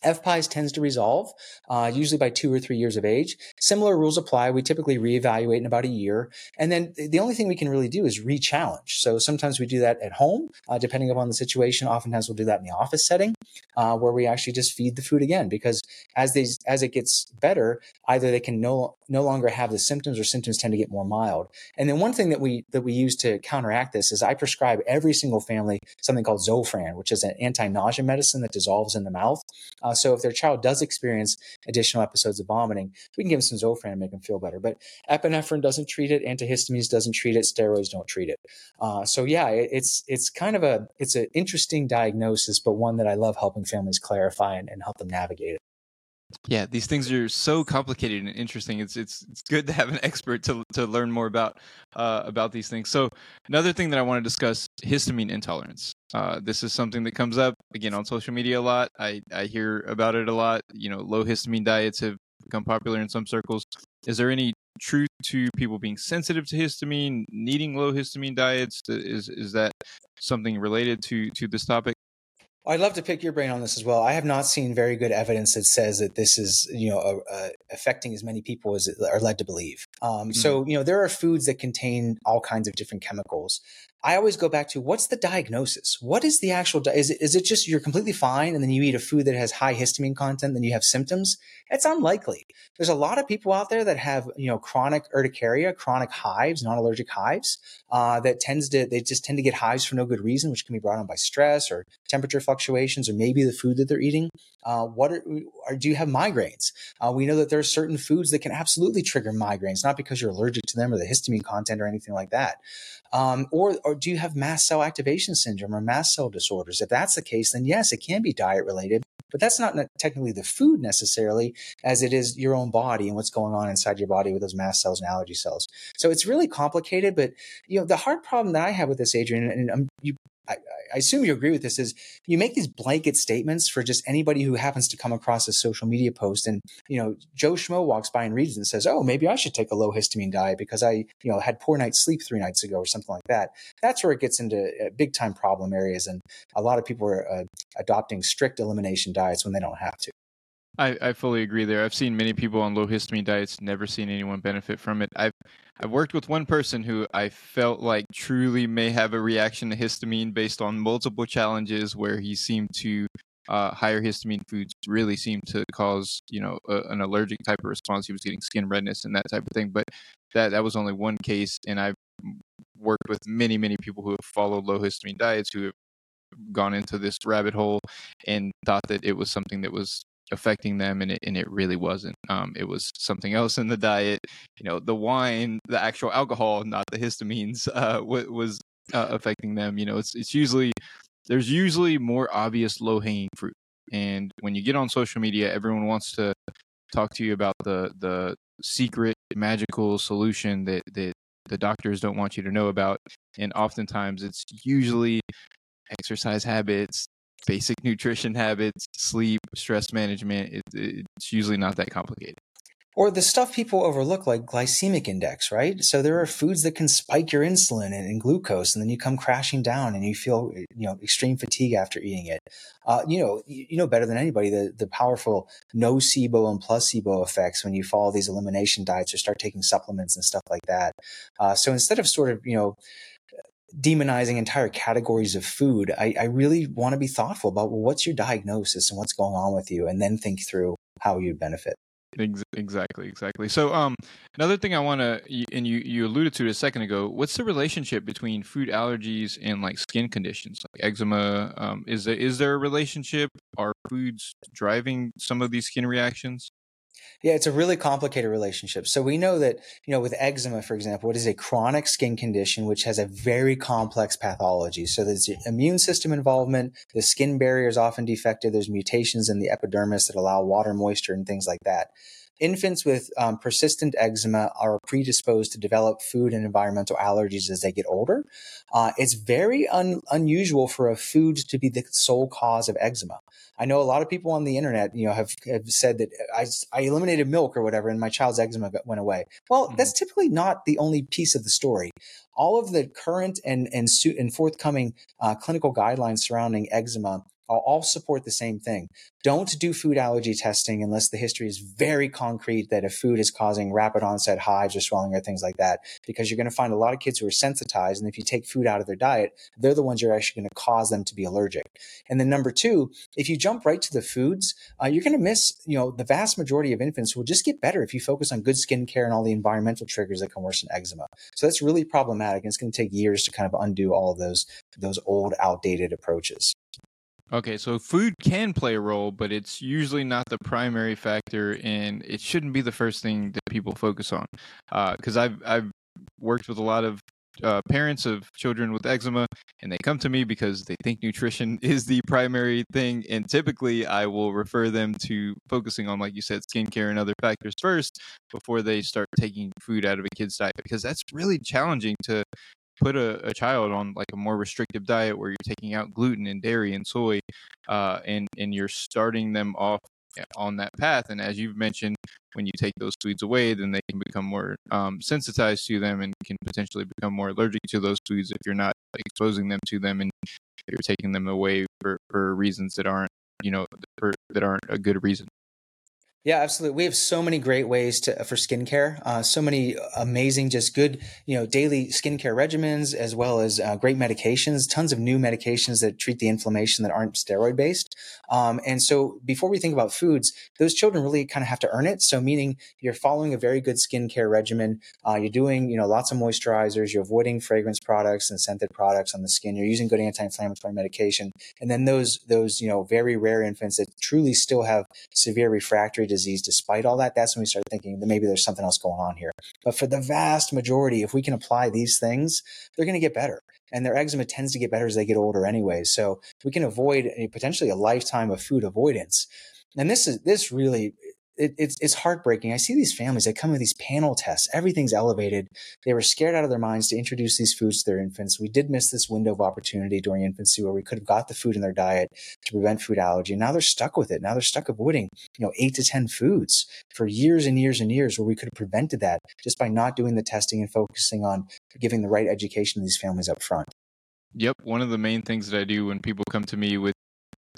[0.05, 1.33] FPIES tends to resolve
[1.69, 3.37] uh, usually by two or three years of age.
[3.61, 4.51] Similar rules apply.
[4.51, 7.89] We typically reevaluate in about a year, and then the only thing we can really
[7.89, 8.99] do is re-challenge.
[9.01, 11.89] So sometimes we do that at home, uh, depending upon the situation.
[11.89, 13.35] Oftentimes we'll do that in the office setting,
[13.77, 15.83] uh, where we actually just feed the food again because
[16.17, 20.19] as these as it gets better, either they can no no longer have the symptoms
[20.19, 21.49] or symptoms tend to get more mild.
[21.77, 24.81] And then one thing that we that we use to counteract this is I prescribe
[24.87, 29.11] every single family something called Zofran, which is an anti-nausea medicine that dissolves in the
[29.11, 29.43] mouth.
[29.83, 33.59] Uh, so if their child does experience additional episodes of vomiting, we can give them
[33.59, 34.61] some Zofran and make them feel better.
[34.61, 34.79] But
[35.11, 38.41] epinephrine doesn't treat it, antihistamines doesn't treat it, steroids don't treat it.
[38.81, 42.97] Uh, so yeah, it, it's it's kind of a it's an interesting diagnosis, but one
[42.97, 45.61] that I love helping families clarify and, and help them navigate it.
[46.49, 48.81] Yeah, these things are so complicated and interesting.
[48.81, 51.59] It's it's it's good to have an expert to to learn more about
[51.97, 52.91] uh, about these things.
[52.91, 53.09] So
[53.49, 55.93] another thing that I want to discuss: histamine intolerance.
[56.13, 58.91] Uh, this is something that comes up again on social media a lot.
[58.99, 60.63] I I hear about it a lot.
[60.73, 63.65] You know, low histamine diets have become popular in some circles.
[64.07, 68.83] Is there any truth to people being sensitive to histamine, needing low histamine diets?
[68.89, 69.73] Is is that
[70.21, 71.94] something related to to this topic?
[72.67, 74.03] I'd love to pick your brain on this as well.
[74.03, 77.19] I have not seen very good evidence that says that this is, you know, uh,
[77.31, 79.87] uh, affecting as many people as are led to believe.
[80.01, 80.31] Um, mm-hmm.
[80.33, 83.61] So, you know, there are foods that contain all kinds of different chemicals.
[84.03, 85.97] I always go back to what's the diagnosis?
[86.01, 88.71] What is the actual, di- is, it, is it just you're completely fine and then
[88.71, 91.39] you eat a food that has high histamine content, then you have symptoms?
[91.71, 92.47] It's unlikely.
[92.77, 96.63] There's a lot of people out there that have, you know, chronic urticaria, chronic hives,
[96.63, 97.59] non-allergic hives,
[97.91, 100.67] uh, that tends to, they just tend to get hives for no good reason, which
[100.67, 104.01] can be brought on by stress or temperature fluctuations or maybe the food that they're
[104.09, 104.31] eating.
[104.65, 105.23] Uh, what are,
[105.67, 106.73] are, do you have migraines?
[107.01, 110.23] Uh, we know that there are certain foods that can absolutely trigger migraines, not because
[110.23, 112.59] you're allergic to them or the histamine content or anything like that.
[113.13, 116.81] Um, or, or do you have mast cell activation syndrome or mast cell disorders?
[116.81, 120.33] If that's the case, then yes, it can be diet related, but that's not technically
[120.33, 124.09] the food necessarily, as it is your own body and what's going on inside your
[124.09, 125.67] body with those mast cells and allergy cells.
[125.97, 127.17] So it's really complicated.
[127.17, 127.33] But
[127.67, 130.15] you know, the hard problem that I have with this, Adrian, and um, you
[130.49, 130.57] I,
[130.93, 131.95] I, assume you agree with this is
[132.27, 135.87] you make these blanket statements for just anybody who happens to come across a social
[135.87, 139.27] media post and you know joe schmo walks by and reads and says oh maybe
[139.27, 142.21] i should take a low histamine diet because i you know had poor night's sleep
[142.23, 143.51] three nights ago or something like that
[143.83, 146.21] that's where it gets into uh, big time problem areas and
[146.55, 147.45] a lot of people are uh,
[147.79, 150.11] adopting strict elimination diets when they don't have to
[150.77, 151.85] I, I fully agree there.
[151.85, 155.09] I've seen many people on low histamine diets, never seen anyone benefit from it.
[155.15, 155.31] I've
[155.81, 159.77] I've worked with one person who I felt like truly may have a reaction to
[159.77, 163.07] histamine based on multiple challenges where he seemed to
[163.49, 167.69] uh, higher histamine foods really seemed to cause you know a, an allergic type of
[167.69, 168.07] response.
[168.07, 169.71] He was getting skin redness and that type of thing.
[169.71, 169.85] But
[170.33, 171.97] that that was only one case, and I've
[172.79, 175.75] worked with many many people who have followed low histamine diets who have
[176.53, 177.81] gone into this rabbit hole
[178.27, 181.77] and thought that it was something that was affecting them and it, and it really
[181.77, 184.21] wasn't um, it was something else in the diet.
[184.59, 188.61] You know the wine the actual alcohol not the histamines uh, was
[188.93, 190.73] uh, affecting them you know it's it's usually
[191.27, 193.55] there's usually more obvious low hanging fruit.
[193.93, 196.33] And when you get on social media everyone wants to
[196.93, 201.13] talk to you about the the secret magical solution that that
[201.49, 202.99] the doctors don't want you to know about.
[203.39, 205.21] And oftentimes it's usually
[205.99, 207.07] exercise habits
[207.47, 210.53] basic nutrition habits, sleep, stress management.
[210.55, 210.63] It,
[211.17, 212.39] it's usually not that complicated.
[212.97, 215.83] Or the stuff people overlook, like glycemic index, right?
[215.83, 218.97] So there are foods that can spike your insulin and, and glucose, and then you
[218.97, 222.39] come crashing down, and you feel, you know, extreme fatigue after eating it.
[222.87, 227.65] Uh, you know, you know better than anybody the the powerful nocebo and placebo effects
[227.65, 230.95] when you follow these elimination diets or start taking supplements and stuff like that.
[231.41, 232.77] Uh, so instead of sort of, you know,
[233.81, 238.07] demonizing entire categories of food, I, I really want to be thoughtful about well, what's
[238.07, 241.75] your diagnosis and what's going on with you, and then think through how you'd benefit.
[242.17, 243.49] Exactly, exactly.
[243.49, 243.97] So, um,
[244.37, 245.21] another thing I want to,
[245.53, 247.09] and you you alluded to it a second ago.
[247.09, 251.53] What's the relationship between food allergies and like skin conditions, like eczema?
[251.57, 253.31] Um, is there is there a relationship?
[253.59, 256.51] Are foods driving some of these skin reactions?
[257.23, 258.87] Yeah, it's a really complicated relationship.
[258.87, 262.17] So we know that, you know, with eczema, for example, it is a chronic skin
[262.17, 264.87] condition which has a very complex pathology.
[264.87, 269.51] So there's immune system involvement, the skin barrier is often defective, there's mutations in the
[269.51, 271.89] epidermis that allow water moisture and things like that.
[272.41, 277.71] Infants with um, persistent eczema are predisposed to develop food and environmental allergies as they
[277.71, 278.25] get older.
[278.73, 283.21] Uh, it's very un- unusual for a food to be the sole cause of eczema.
[283.57, 286.09] I know a lot of people on the internet, you know, have, have said that
[286.37, 289.27] I, I eliminated milk or whatever and my child's eczema went away.
[289.49, 289.77] Well, mm-hmm.
[289.77, 291.91] that's typically not the only piece of the story.
[292.35, 297.83] All of the current and, and, and forthcoming uh, clinical guidelines surrounding eczema I'll all
[297.83, 298.89] support the same thing.
[299.23, 303.31] Don't do food allergy testing unless the history is very concrete that a food is
[303.31, 306.73] causing rapid onset hives or swelling or things like that, because you're going to find
[306.73, 308.03] a lot of kids who are sensitized.
[308.03, 310.49] And if you take food out of their diet, they're the ones you're actually going
[310.51, 311.81] to cause them to be allergic.
[312.09, 315.23] And then number two, if you jump right to the foods, uh, you're going to
[315.23, 318.31] miss, you know, the vast majority of infants will just get better if you focus
[318.33, 321.07] on good skincare and all the environmental triggers that can worsen eczema.
[321.35, 322.45] So that's really problematic.
[322.45, 325.35] And it's going to take years to kind of undo all of those, those old
[325.41, 326.55] outdated approaches.
[327.33, 332.05] Okay, so food can play a role, but it's usually not the primary factor, and
[332.05, 334.27] it shouldn't be the first thing that people focus on.
[334.97, 335.71] Because uh, I've I've
[336.21, 337.01] worked with a lot of
[337.43, 339.27] uh, parents of children with eczema,
[339.63, 343.05] and they come to me because they think nutrition is the primary thing.
[343.09, 347.15] And typically, I will refer them to focusing on, like you said, skincare and other
[347.23, 351.39] factors first before they start taking food out of a kid's diet, because that's really
[351.39, 352.23] challenging to
[352.81, 356.27] put a, a, child on like a more restrictive diet where you're taking out gluten
[356.27, 357.21] and dairy and soy
[357.69, 359.81] uh, and and you're starting them off
[360.19, 361.97] eh, on that path and as you've mentioned
[362.35, 366.01] when you take those foods away then they can become more um, sensitized to them
[366.01, 369.79] and can potentially become more allergic to those foods if you're not exposing them to
[369.79, 370.11] them and
[370.69, 373.11] you're taking them away for, for reasons that aren't
[373.43, 373.67] you know
[373.99, 375.27] for, that aren't a good reason
[376.25, 376.77] yeah, absolutely.
[376.77, 378.99] We have so many great ways to for skincare.
[379.05, 383.77] Uh, so many amazing, just good, you know, daily skincare regimens, as well as uh,
[383.77, 384.67] great medications.
[384.67, 387.95] Tons of new medications that treat the inflammation that aren't steroid based.
[388.31, 391.69] Um, and so, before we think about foods, those children really kind of have to
[391.69, 392.01] earn it.
[392.01, 394.81] So, meaning you're following a very good skincare regimen.
[395.07, 396.95] Uh, you're doing, you know, lots of moisturizers.
[396.95, 399.57] You're avoiding fragrance products and scented products on the skin.
[399.57, 401.33] You're using good anti-inflammatory medication.
[401.61, 406.07] And then those those you know very rare infants that truly still have severe refractory
[406.15, 409.01] disease despite all that, that's when we start thinking that maybe there's something else going
[409.01, 409.33] on here.
[409.65, 412.43] But for the vast majority, if we can apply these things,
[412.77, 413.43] they're going to get better.
[413.73, 415.85] And their eczema tends to get better as they get older anyway.
[415.85, 419.27] So we can avoid a, potentially a lifetime of food avoidance.
[419.77, 420.95] And this is this really
[421.37, 422.53] it, it's it's heartbreaking.
[422.53, 424.49] I see these families that come with these panel tests.
[424.53, 425.49] Everything's elevated.
[425.85, 428.39] They were scared out of their minds to introduce these foods to their infants.
[428.39, 431.35] We did miss this window of opportunity during infancy where we could have got the
[431.35, 432.09] food in their diet
[432.47, 433.37] to prevent food allergy.
[433.37, 434.23] Now they're stuck with it.
[434.23, 437.91] Now they're stuck avoiding, you know, eight to ten foods for years and years and
[437.91, 441.25] years where we could have prevented that just by not doing the testing and focusing
[441.25, 441.47] on
[441.81, 443.69] giving the right education to these families up front.
[444.35, 444.55] Yep.
[444.63, 446.95] One of the main things that I do when people come to me with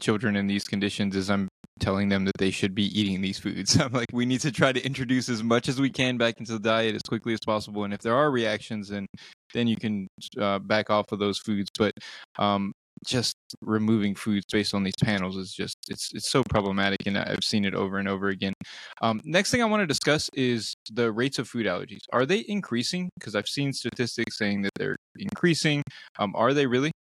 [0.00, 1.48] children in these conditions is I'm
[1.80, 3.76] telling them that they should be eating these foods.
[3.80, 6.52] I'm like, we need to try to introduce as much as we can back into
[6.52, 7.84] the diet as quickly as possible.
[7.84, 9.06] And if there are reactions, then
[9.54, 10.08] then you can
[10.40, 11.70] uh, back off of those foods.
[11.78, 11.92] But
[12.38, 12.72] um,
[13.04, 17.44] just removing foods based on these panels is just it's it's so problematic, and I've
[17.44, 18.54] seen it over and over again.
[19.00, 22.00] Um, next thing I want to discuss is the rates of food allergies.
[22.12, 23.10] Are they increasing?
[23.18, 25.82] Because I've seen statistics saying that they're increasing.
[26.18, 26.92] Um, are they really?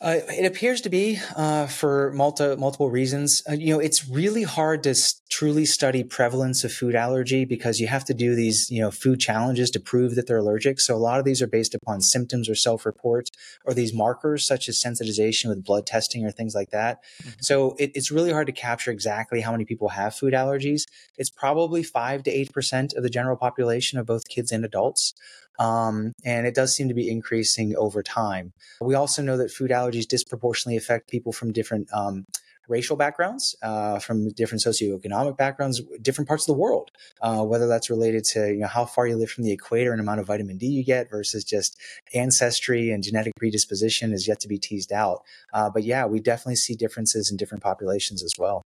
[0.00, 3.42] Uh, it appears to be uh, for multi, multiple reasons.
[3.48, 7.80] Uh, you know, it's really hard to s- truly study prevalence of food allergy because
[7.80, 10.78] you have to do these, you know, food challenges to prove that they're allergic.
[10.80, 13.30] So a lot of these are based upon symptoms or self-report
[13.64, 16.98] or these markers such as sensitization with blood testing or things like that.
[17.22, 17.30] Mm-hmm.
[17.40, 20.82] So it, it's really hard to capture exactly how many people have food allergies.
[21.16, 25.14] It's probably five to eight percent of the general population of both kids and adults.
[25.58, 28.52] Um, and it does seem to be increasing over time.
[28.80, 32.26] We also know that food allergies disproportionately affect people from different um,
[32.68, 36.90] racial backgrounds, uh, from different socioeconomic backgrounds, different parts of the world.
[37.20, 40.00] Uh, whether that's related to you know how far you live from the equator and
[40.00, 41.78] amount of vitamin D you get versus just
[42.14, 45.22] ancestry and genetic predisposition is yet to be teased out.
[45.52, 48.62] Uh, but yeah, we definitely see differences in different populations as well.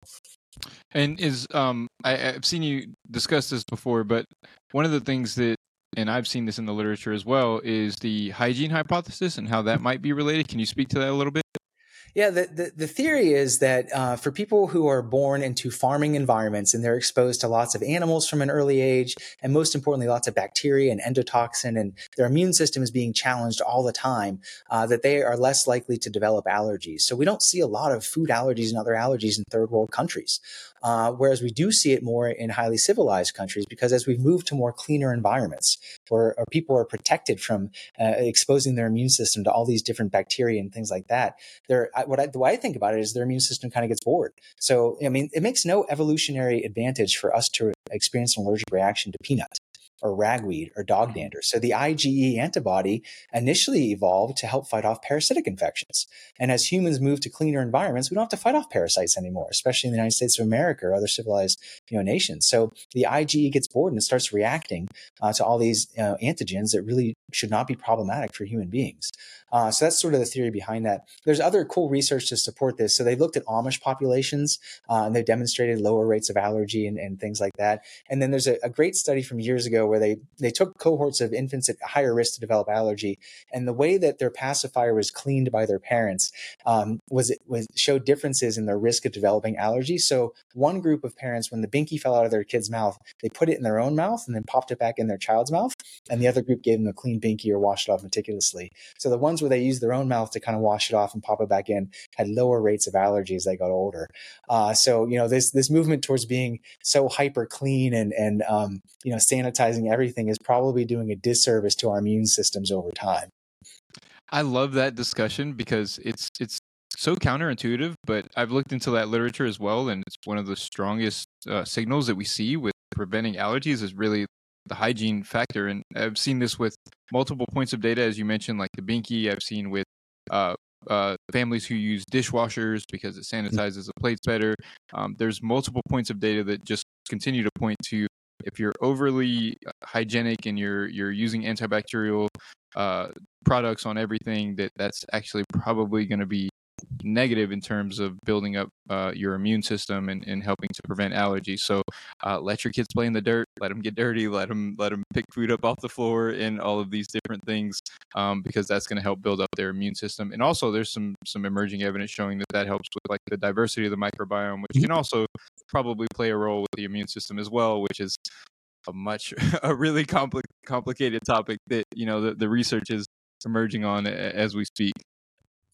[0.93, 4.27] And is um I, have seen you discuss this before, but
[4.73, 5.56] one of the things that
[5.97, 9.63] and I've seen this in the literature as well, is the hygiene hypothesis and how
[9.63, 10.49] that might be related.
[10.49, 11.43] Can you speak to that a little bit?
[12.15, 16.15] Yeah, the, the, the theory is that uh, for people who are born into farming
[16.15, 20.09] environments and they're exposed to lots of animals from an early age, and most importantly,
[20.09, 24.41] lots of bacteria and endotoxin, and their immune system is being challenged all the time,
[24.71, 27.03] uh, that they are less likely to develop allergies.
[27.03, 29.91] So we don't see a lot of food allergies and other allergies in third world
[29.91, 30.41] countries.
[30.87, 34.47] Uh, whereas we do see it more in highly civilized countries because as we've moved
[34.47, 35.79] to more cleaner environments
[36.11, 37.71] where people are protected from
[38.01, 41.35] uh, exposing their immune system to all these different bacteria and things like that,
[42.07, 44.05] what I, the way I think about it is their immune system kind of gets
[44.05, 44.33] bored.
[44.61, 49.11] So, I mean, it makes no evolutionary advantage for us to experience an allergic reaction
[49.11, 49.59] to peanut
[50.03, 51.21] or ragweed or dog mm-hmm.
[51.21, 51.43] dander.
[51.43, 56.07] So the IgE antibody initially evolved to help fight off parasitic infections.
[56.39, 59.49] And as humans move to cleaner environments, we don't have to fight off parasites anymore,
[59.51, 62.47] especially in the United States of America or other civilized you know, nations.
[62.47, 64.89] So the IgE gets bored and it starts reacting
[65.21, 69.11] uh, to all these uh, antigens that really should not be problematic for human beings.
[69.53, 71.07] Uh, so that's sort of the theory behind that.
[71.25, 72.97] There's other cool research to support this.
[72.97, 76.99] So they looked at Amish populations uh, and they demonstrated lower rates of allergy and,
[76.99, 77.83] and things like that.
[78.11, 81.21] And then there's a, a, great study from years ago where they they took cohorts
[81.21, 83.19] of infants at higher risk to develop allergy,
[83.53, 86.33] and the way that their pacifier was cleaned by their parents
[86.65, 89.99] um, was it was showed differences in their risk of developing allergy.
[89.99, 93.29] So one group of parents, when the binky fell out of their kid's mouth, they
[93.29, 95.75] put it in their own mouth and then popped it back in their child's mouth,
[96.11, 98.71] and the other group gave them a clean binky or washed it off meticulously.
[98.99, 101.15] So the ones where they used their own mouth to kind of wash it off
[101.15, 104.09] and pop it back in had lower rates of allergy as they got older.
[104.49, 108.83] Uh, so you know this this movement towards being so hyper clean and and um,
[109.05, 109.19] you know
[109.77, 113.29] sanitizing everything is probably doing a disservice to our immune systems over time.
[114.31, 116.59] I love that discussion because it's it's
[116.97, 120.57] so counterintuitive, but I've looked into that literature as well, and it's one of the
[120.57, 124.27] strongest uh, signals that we see with preventing allergies is really
[124.67, 125.69] the hygiene factor.
[125.69, 126.75] And I've seen this with
[127.13, 129.31] multiple points of data, as you mentioned, like the binky.
[129.31, 129.85] I've seen with
[130.31, 130.55] uh,
[130.89, 134.57] uh, families who use dishwashers because it sanitizes the plates better.
[134.93, 138.07] Um, there's multiple points of data that just continue to point to
[138.47, 142.29] if you're overly uh, hygienic and you're you're using antibacterial
[142.75, 143.09] uh,
[143.45, 146.49] products on everything, that that's actually probably going to be
[147.03, 151.15] negative in terms of building up uh, your immune system and, and helping to prevent
[151.15, 151.61] allergies.
[151.61, 151.83] So
[152.25, 154.91] uh, let your kids play in the dirt, let them get dirty, let them let
[154.91, 157.81] them pick food up off the floor, and all of these different things
[158.15, 160.33] um, because that's going to help build up their immune system.
[160.33, 163.87] And also, there's some some emerging evidence showing that that helps with like the diversity
[163.87, 165.27] of the microbiome, which can also
[165.69, 168.17] probably play a role with the immune system as well, which is
[168.89, 173.07] a much a really compli- complicated topic that you know the, the research is
[173.45, 174.93] emerging on as we speak.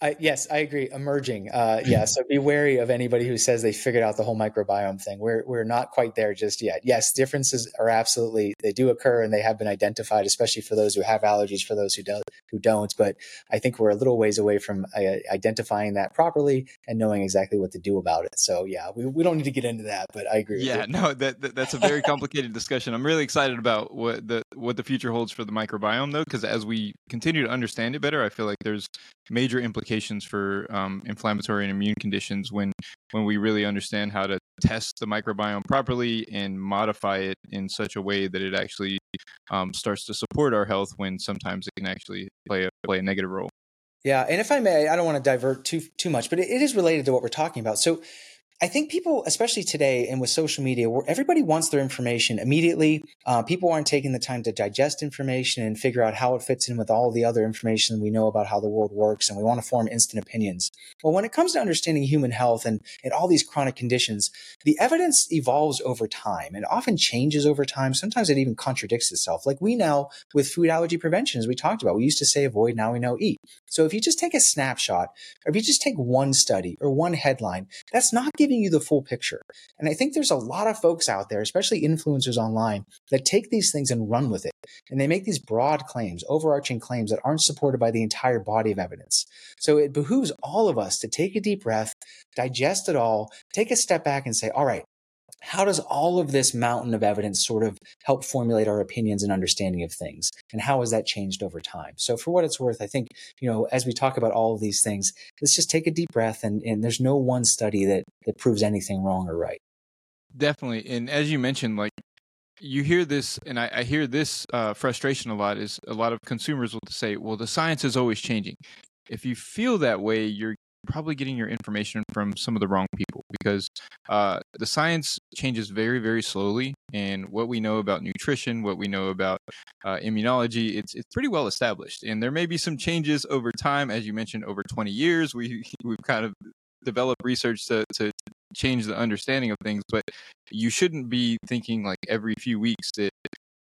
[0.03, 0.91] I, yes, I agree.
[0.91, 2.07] Emerging, uh, yeah.
[2.07, 5.21] So be wary of anybody who says they figured out the whole microbiome thing.
[5.21, 6.81] We're we're not quite there just yet.
[6.83, 10.97] Yes, differences are absolutely they do occur and they have been identified, especially for those
[10.97, 12.93] who have allergies, for those who don't who don't.
[12.99, 13.15] But
[13.53, 15.01] I think we're a little ways away from uh,
[15.33, 18.37] identifying that properly and knowing exactly what to do about it.
[18.39, 20.65] So yeah, we, we don't need to get into that, but I agree.
[20.65, 22.93] Yeah, no, that, that, that's a very complicated discussion.
[22.93, 26.45] I'm really excited about what the what the future holds for the microbiome, though, because
[26.45, 28.89] as we continue to understand it better, I feel like there's
[29.31, 29.92] major implications
[30.25, 32.73] for um, inflammatory and immune conditions when
[33.11, 37.97] when we really understand how to test the microbiome properly and modify it in such
[37.97, 38.99] a way that it actually
[39.51, 43.03] um, starts to support our health when sometimes it can actually play a play a
[43.03, 43.51] negative role.
[44.05, 46.49] Yeah, and if I may, I don't want to divert too too much, but it,
[46.49, 47.79] it is related to what we're talking about.
[47.79, 48.03] So
[48.63, 53.03] I think people, especially today and with social media, where everybody wants their information immediately.
[53.27, 56.69] Uh, people aren't taking the time to digest information and figure out how it fits
[56.69, 59.43] in with all the other information we know about how the world works, and we
[59.43, 60.71] want to form instant opinions.
[61.03, 64.31] Well, when it comes to understanding human health and, and all these chronic conditions,
[64.65, 67.95] the evidence evolves over time and often changes over time.
[67.95, 69.45] Sometimes it even contradicts itself.
[69.45, 72.45] Like we now with food allergy prevention, as we talked about, we used to say
[72.45, 73.41] avoid, now we know eat.
[73.67, 75.09] So if you just take a snapshot,
[75.45, 78.71] or if you just take one study or one headline, that's not giving giving you
[78.71, 79.41] the full picture.
[79.79, 83.51] And I think there's a lot of folks out there, especially influencers online, that take
[83.51, 84.53] these things and run with it.
[84.91, 88.71] And they make these broad claims, overarching claims that aren't supported by the entire body
[88.71, 89.25] of evidence.
[89.59, 91.95] So it behooves all of us to take a deep breath,
[92.37, 94.85] digest it all, take a step back and say, all right,
[95.43, 99.33] how does all of this mountain of evidence sort of help formulate our opinions and
[99.33, 100.31] understanding of things?
[100.53, 101.95] And how has that changed over time?
[101.97, 103.09] So for what it's worth i think
[103.41, 106.11] you know as we talk about all of these things let's just take a deep
[106.13, 109.61] breath and, and there's no one study that that proves anything wrong or right.
[110.35, 110.89] Definitely.
[110.89, 111.93] And as you mentioned like
[112.61, 116.13] you hear this and i, I hear this uh, frustration a lot is a lot
[116.13, 118.57] of consumers will say well the science is always changing.
[119.11, 122.87] If you feel that way you're probably getting your information from some of the wrong
[122.97, 123.69] people because
[124.09, 126.75] uh, the science changes very, very slowly.
[126.93, 129.39] And what we know about nutrition, what we know about
[129.85, 132.03] uh, immunology, it's it's pretty well established.
[132.03, 135.35] And there may be some changes over time, as you mentioned, over 20 years.
[135.35, 136.35] We we've kind of
[136.85, 138.11] developed research to to
[138.55, 140.03] change the understanding of things, but
[140.51, 143.11] you shouldn't be thinking like every few weeks that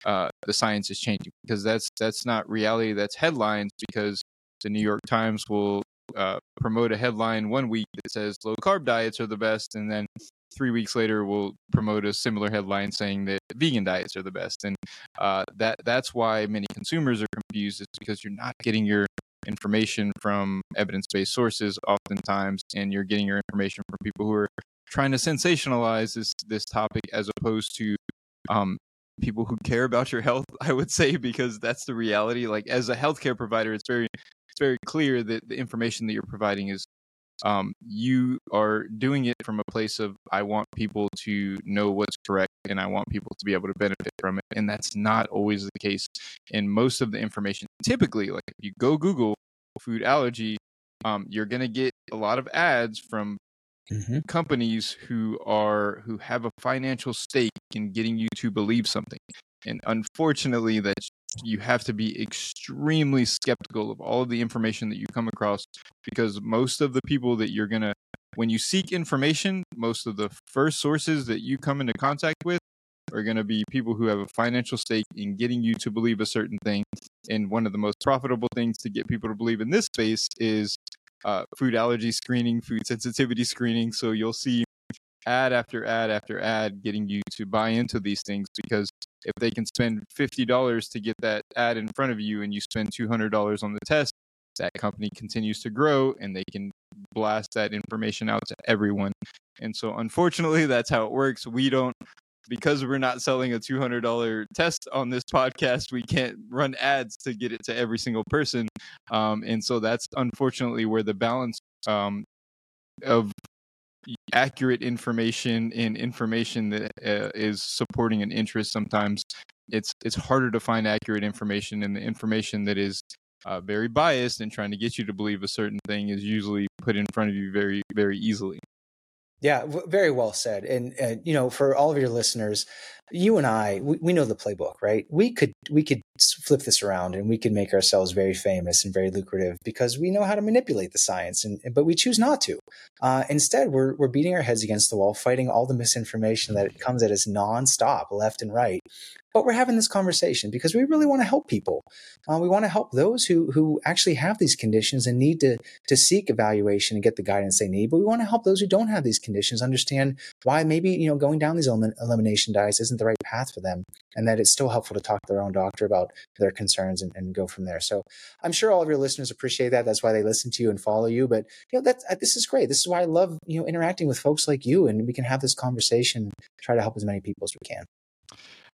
[0.05, 2.93] uh, the science is changing because that's that's not reality.
[2.93, 4.21] That's headlines because
[4.63, 5.83] the New York Times will
[6.15, 9.91] uh, promote a headline one week that says low carb diets are the best, and
[9.91, 10.05] then
[10.55, 14.63] three weeks later we'll promote a similar headline saying that vegan diets are the best.
[14.63, 14.75] And
[15.19, 17.81] uh, that that's why many consumers are confused.
[17.81, 19.05] Is because you're not getting your
[19.47, 24.49] information from evidence-based sources oftentimes, and you're getting your information from people who are
[24.89, 27.95] trying to sensationalize this this topic as opposed to
[28.49, 28.77] um,
[29.21, 30.45] people who care about your health.
[30.61, 32.47] I would say because that's the reality.
[32.47, 34.07] Like as a healthcare provider, it's very
[34.61, 36.85] very clear that the information that you're providing is
[37.43, 42.15] um, you are doing it from a place of I want people to know what's
[42.27, 44.45] correct and I want people to be able to benefit from it.
[44.55, 46.07] And that's not always the case
[46.53, 47.67] And most of the information.
[47.83, 49.33] Typically, like if you go Google
[49.79, 50.57] food allergy,
[51.03, 53.37] um, you're going to get a lot of ads from
[53.91, 54.19] mm-hmm.
[54.27, 59.19] companies who are who have a financial stake in getting you to believe something.
[59.65, 60.99] And unfortunately, that
[61.43, 65.65] you have to be extremely skeptical of all of the information that you come across
[66.03, 67.93] because most of the people that you're going to
[68.35, 72.59] when you seek information, most of the first sources that you come into contact with
[73.11, 76.21] are going to be people who have a financial stake in getting you to believe
[76.21, 76.83] a certain thing.
[77.29, 80.29] And one of the most profitable things to get people to believe in this space
[80.37, 80.77] is
[81.25, 83.91] uh, food allergy screening, food sensitivity screening.
[83.91, 84.63] So you'll see
[85.25, 88.89] ad after ad after ad getting you to buy into these things because
[89.25, 92.61] if they can spend $50 to get that ad in front of you and you
[92.61, 94.13] spend $200 on the test,
[94.57, 96.71] that company continues to grow and they can
[97.13, 99.11] blast that information out to everyone.
[99.59, 101.45] And so, unfortunately, that's how it works.
[101.45, 101.95] We don't,
[102.49, 107.33] because we're not selling a $200 test on this podcast, we can't run ads to
[107.33, 108.67] get it to every single person.
[109.11, 112.25] Um, and so, that's unfortunately where the balance um,
[113.03, 113.31] of
[114.33, 119.23] accurate information and information that uh, is supporting an interest sometimes
[119.69, 123.01] it's it's harder to find accurate information and the information that is
[123.45, 126.67] uh, very biased and trying to get you to believe a certain thing is usually
[126.81, 128.59] put in front of you very very easily
[129.41, 130.65] yeah, very well said.
[130.65, 132.67] And, and, you know, for all of your listeners,
[133.11, 135.05] you and I, we, we, know the playbook, right?
[135.09, 136.01] We could we could
[136.43, 140.11] flip this around and we could make ourselves very famous and very lucrative because we
[140.11, 142.59] know how to manipulate the science, and but we choose not to.
[143.01, 146.79] Uh, instead, we're we're beating our heads against the wall, fighting all the misinformation that
[146.79, 148.81] comes at us nonstop, left and right,
[149.33, 151.83] but we're having this conversation because we really want to help people.
[152.29, 155.57] Uh, we want to help those who who actually have these conditions and need to
[155.87, 157.89] to seek evaluation and get the guidance they need.
[157.89, 161.07] But we want to help those who don't have these conditions understand why maybe you
[161.07, 163.83] know going down these elimination diets isn't the right path for them,
[164.15, 167.11] and that it's still helpful to talk to their own doctor about their concerns and,
[167.15, 167.79] and go from there.
[167.79, 168.03] So
[168.43, 169.85] I'm sure all of your listeners appreciate that.
[169.85, 171.27] That's why they listen to you and follow you.
[171.27, 172.69] But you know that uh, this is great.
[172.69, 175.25] This is why I love you know interacting with folks like you, and we can
[175.25, 176.31] have this conversation,
[176.61, 177.85] try to help as many people as we can.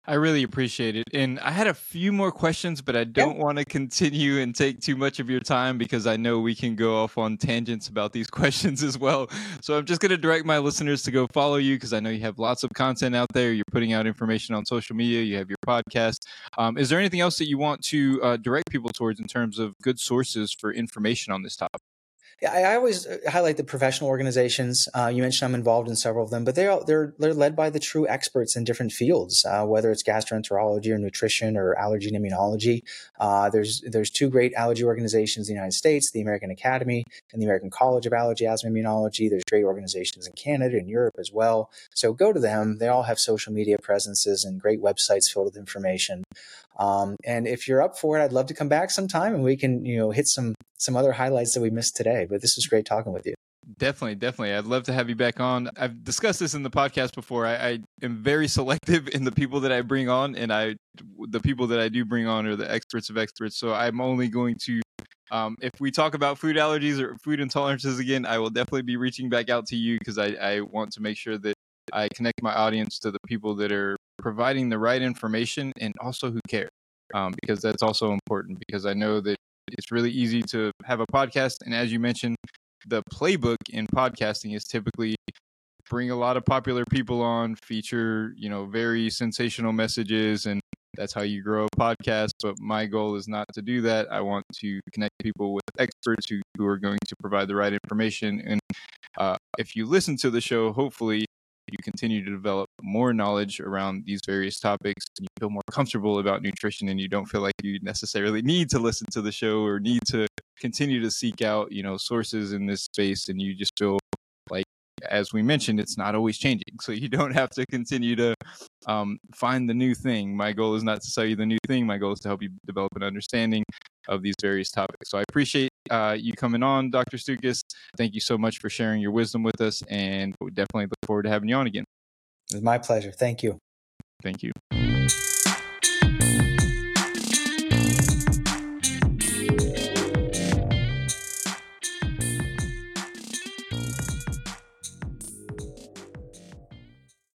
[0.08, 1.04] I really appreciate it.
[1.12, 3.42] And I had a few more questions, but I don't yeah.
[3.42, 6.76] want to continue and take too much of your time because I know we can
[6.76, 9.28] go off on tangents about these questions as well.
[9.60, 12.10] So I'm just going to direct my listeners to go follow you because I know
[12.10, 13.52] you have lots of content out there.
[13.52, 16.26] You're putting out information on social media, you have your podcast.
[16.56, 19.58] Um, is there anything else that you want to uh, direct people towards in terms
[19.58, 21.80] of good sources for information on this topic?
[22.42, 24.88] I, always uh, highlight the professional organizations.
[24.94, 27.70] Uh, you mentioned I'm involved in several of them, but they're they're they're led by
[27.70, 32.22] the true experts in different fields, uh, whether it's gastroenterology or nutrition or allergy and
[32.22, 32.82] immunology.
[33.18, 37.40] Uh, there's there's two great allergy organizations in the United States: the American Academy and
[37.40, 39.30] the American College of Allergy, Asthma, Immunology.
[39.30, 41.70] There's great organizations in Canada and Europe as well.
[41.94, 42.76] So go to them.
[42.78, 46.22] They all have social media presences and great websites filled with information.
[46.78, 49.56] Um, and if you're up for it, I'd love to come back sometime and we
[49.56, 52.26] can, you know, hit some some other highlights that we missed today.
[52.28, 53.34] But this was great talking with you.
[53.78, 54.54] Definitely, definitely.
[54.54, 55.68] I'd love to have you back on.
[55.76, 57.46] I've discussed this in the podcast before.
[57.46, 60.76] I, I, am very selective in the people that I bring on, and I
[61.28, 63.58] the people that I do bring on are the experts of experts.
[63.58, 64.80] So I'm only going to,
[65.32, 68.96] um, if we talk about food allergies or food intolerances again, I will definitely be
[68.96, 71.54] reaching back out to you because I, I want to make sure that
[71.92, 73.96] I connect my audience to the people that are
[74.26, 76.68] providing the right information and also who cares
[77.14, 78.58] um, because that's also important.
[78.58, 79.36] Because I know that
[79.68, 82.34] it's really easy to have a podcast, and as you mentioned,
[82.88, 85.14] the playbook in podcasting is typically
[85.88, 90.60] bring a lot of popular people on, feature you know very sensational messages, and
[90.96, 92.30] That's how you grow a podcast.
[92.42, 94.08] But my goal is not to do that.
[94.10, 97.72] I want to connect people with experts who, who are going to provide the right
[97.72, 98.42] information.
[98.44, 98.60] And
[99.18, 101.26] uh, if you listen to the show, hopefully
[101.70, 106.18] you continue to develop more knowledge around these various topics and you feel more comfortable
[106.18, 109.64] about nutrition and you don't feel like you necessarily need to listen to the show
[109.64, 110.26] or need to
[110.58, 113.98] continue to seek out you know sources in this space and you just feel
[115.10, 116.64] as we mentioned it's not always changing.
[116.80, 118.34] So you don't have to continue to
[118.86, 120.36] um, find the new thing.
[120.36, 121.84] My goal is not to sell you the new thing.
[121.84, 123.64] My goal is to help you develop an understanding
[124.08, 125.10] of these various topics.
[125.10, 127.60] So i appreciate uh, you coming on dr Stukus.
[127.96, 131.24] thank you so much for sharing your wisdom with us and we definitely look forward
[131.24, 131.84] to having you on again.
[132.52, 133.10] It's my pleasure.
[133.10, 133.58] Thank you.
[134.22, 134.52] Thank you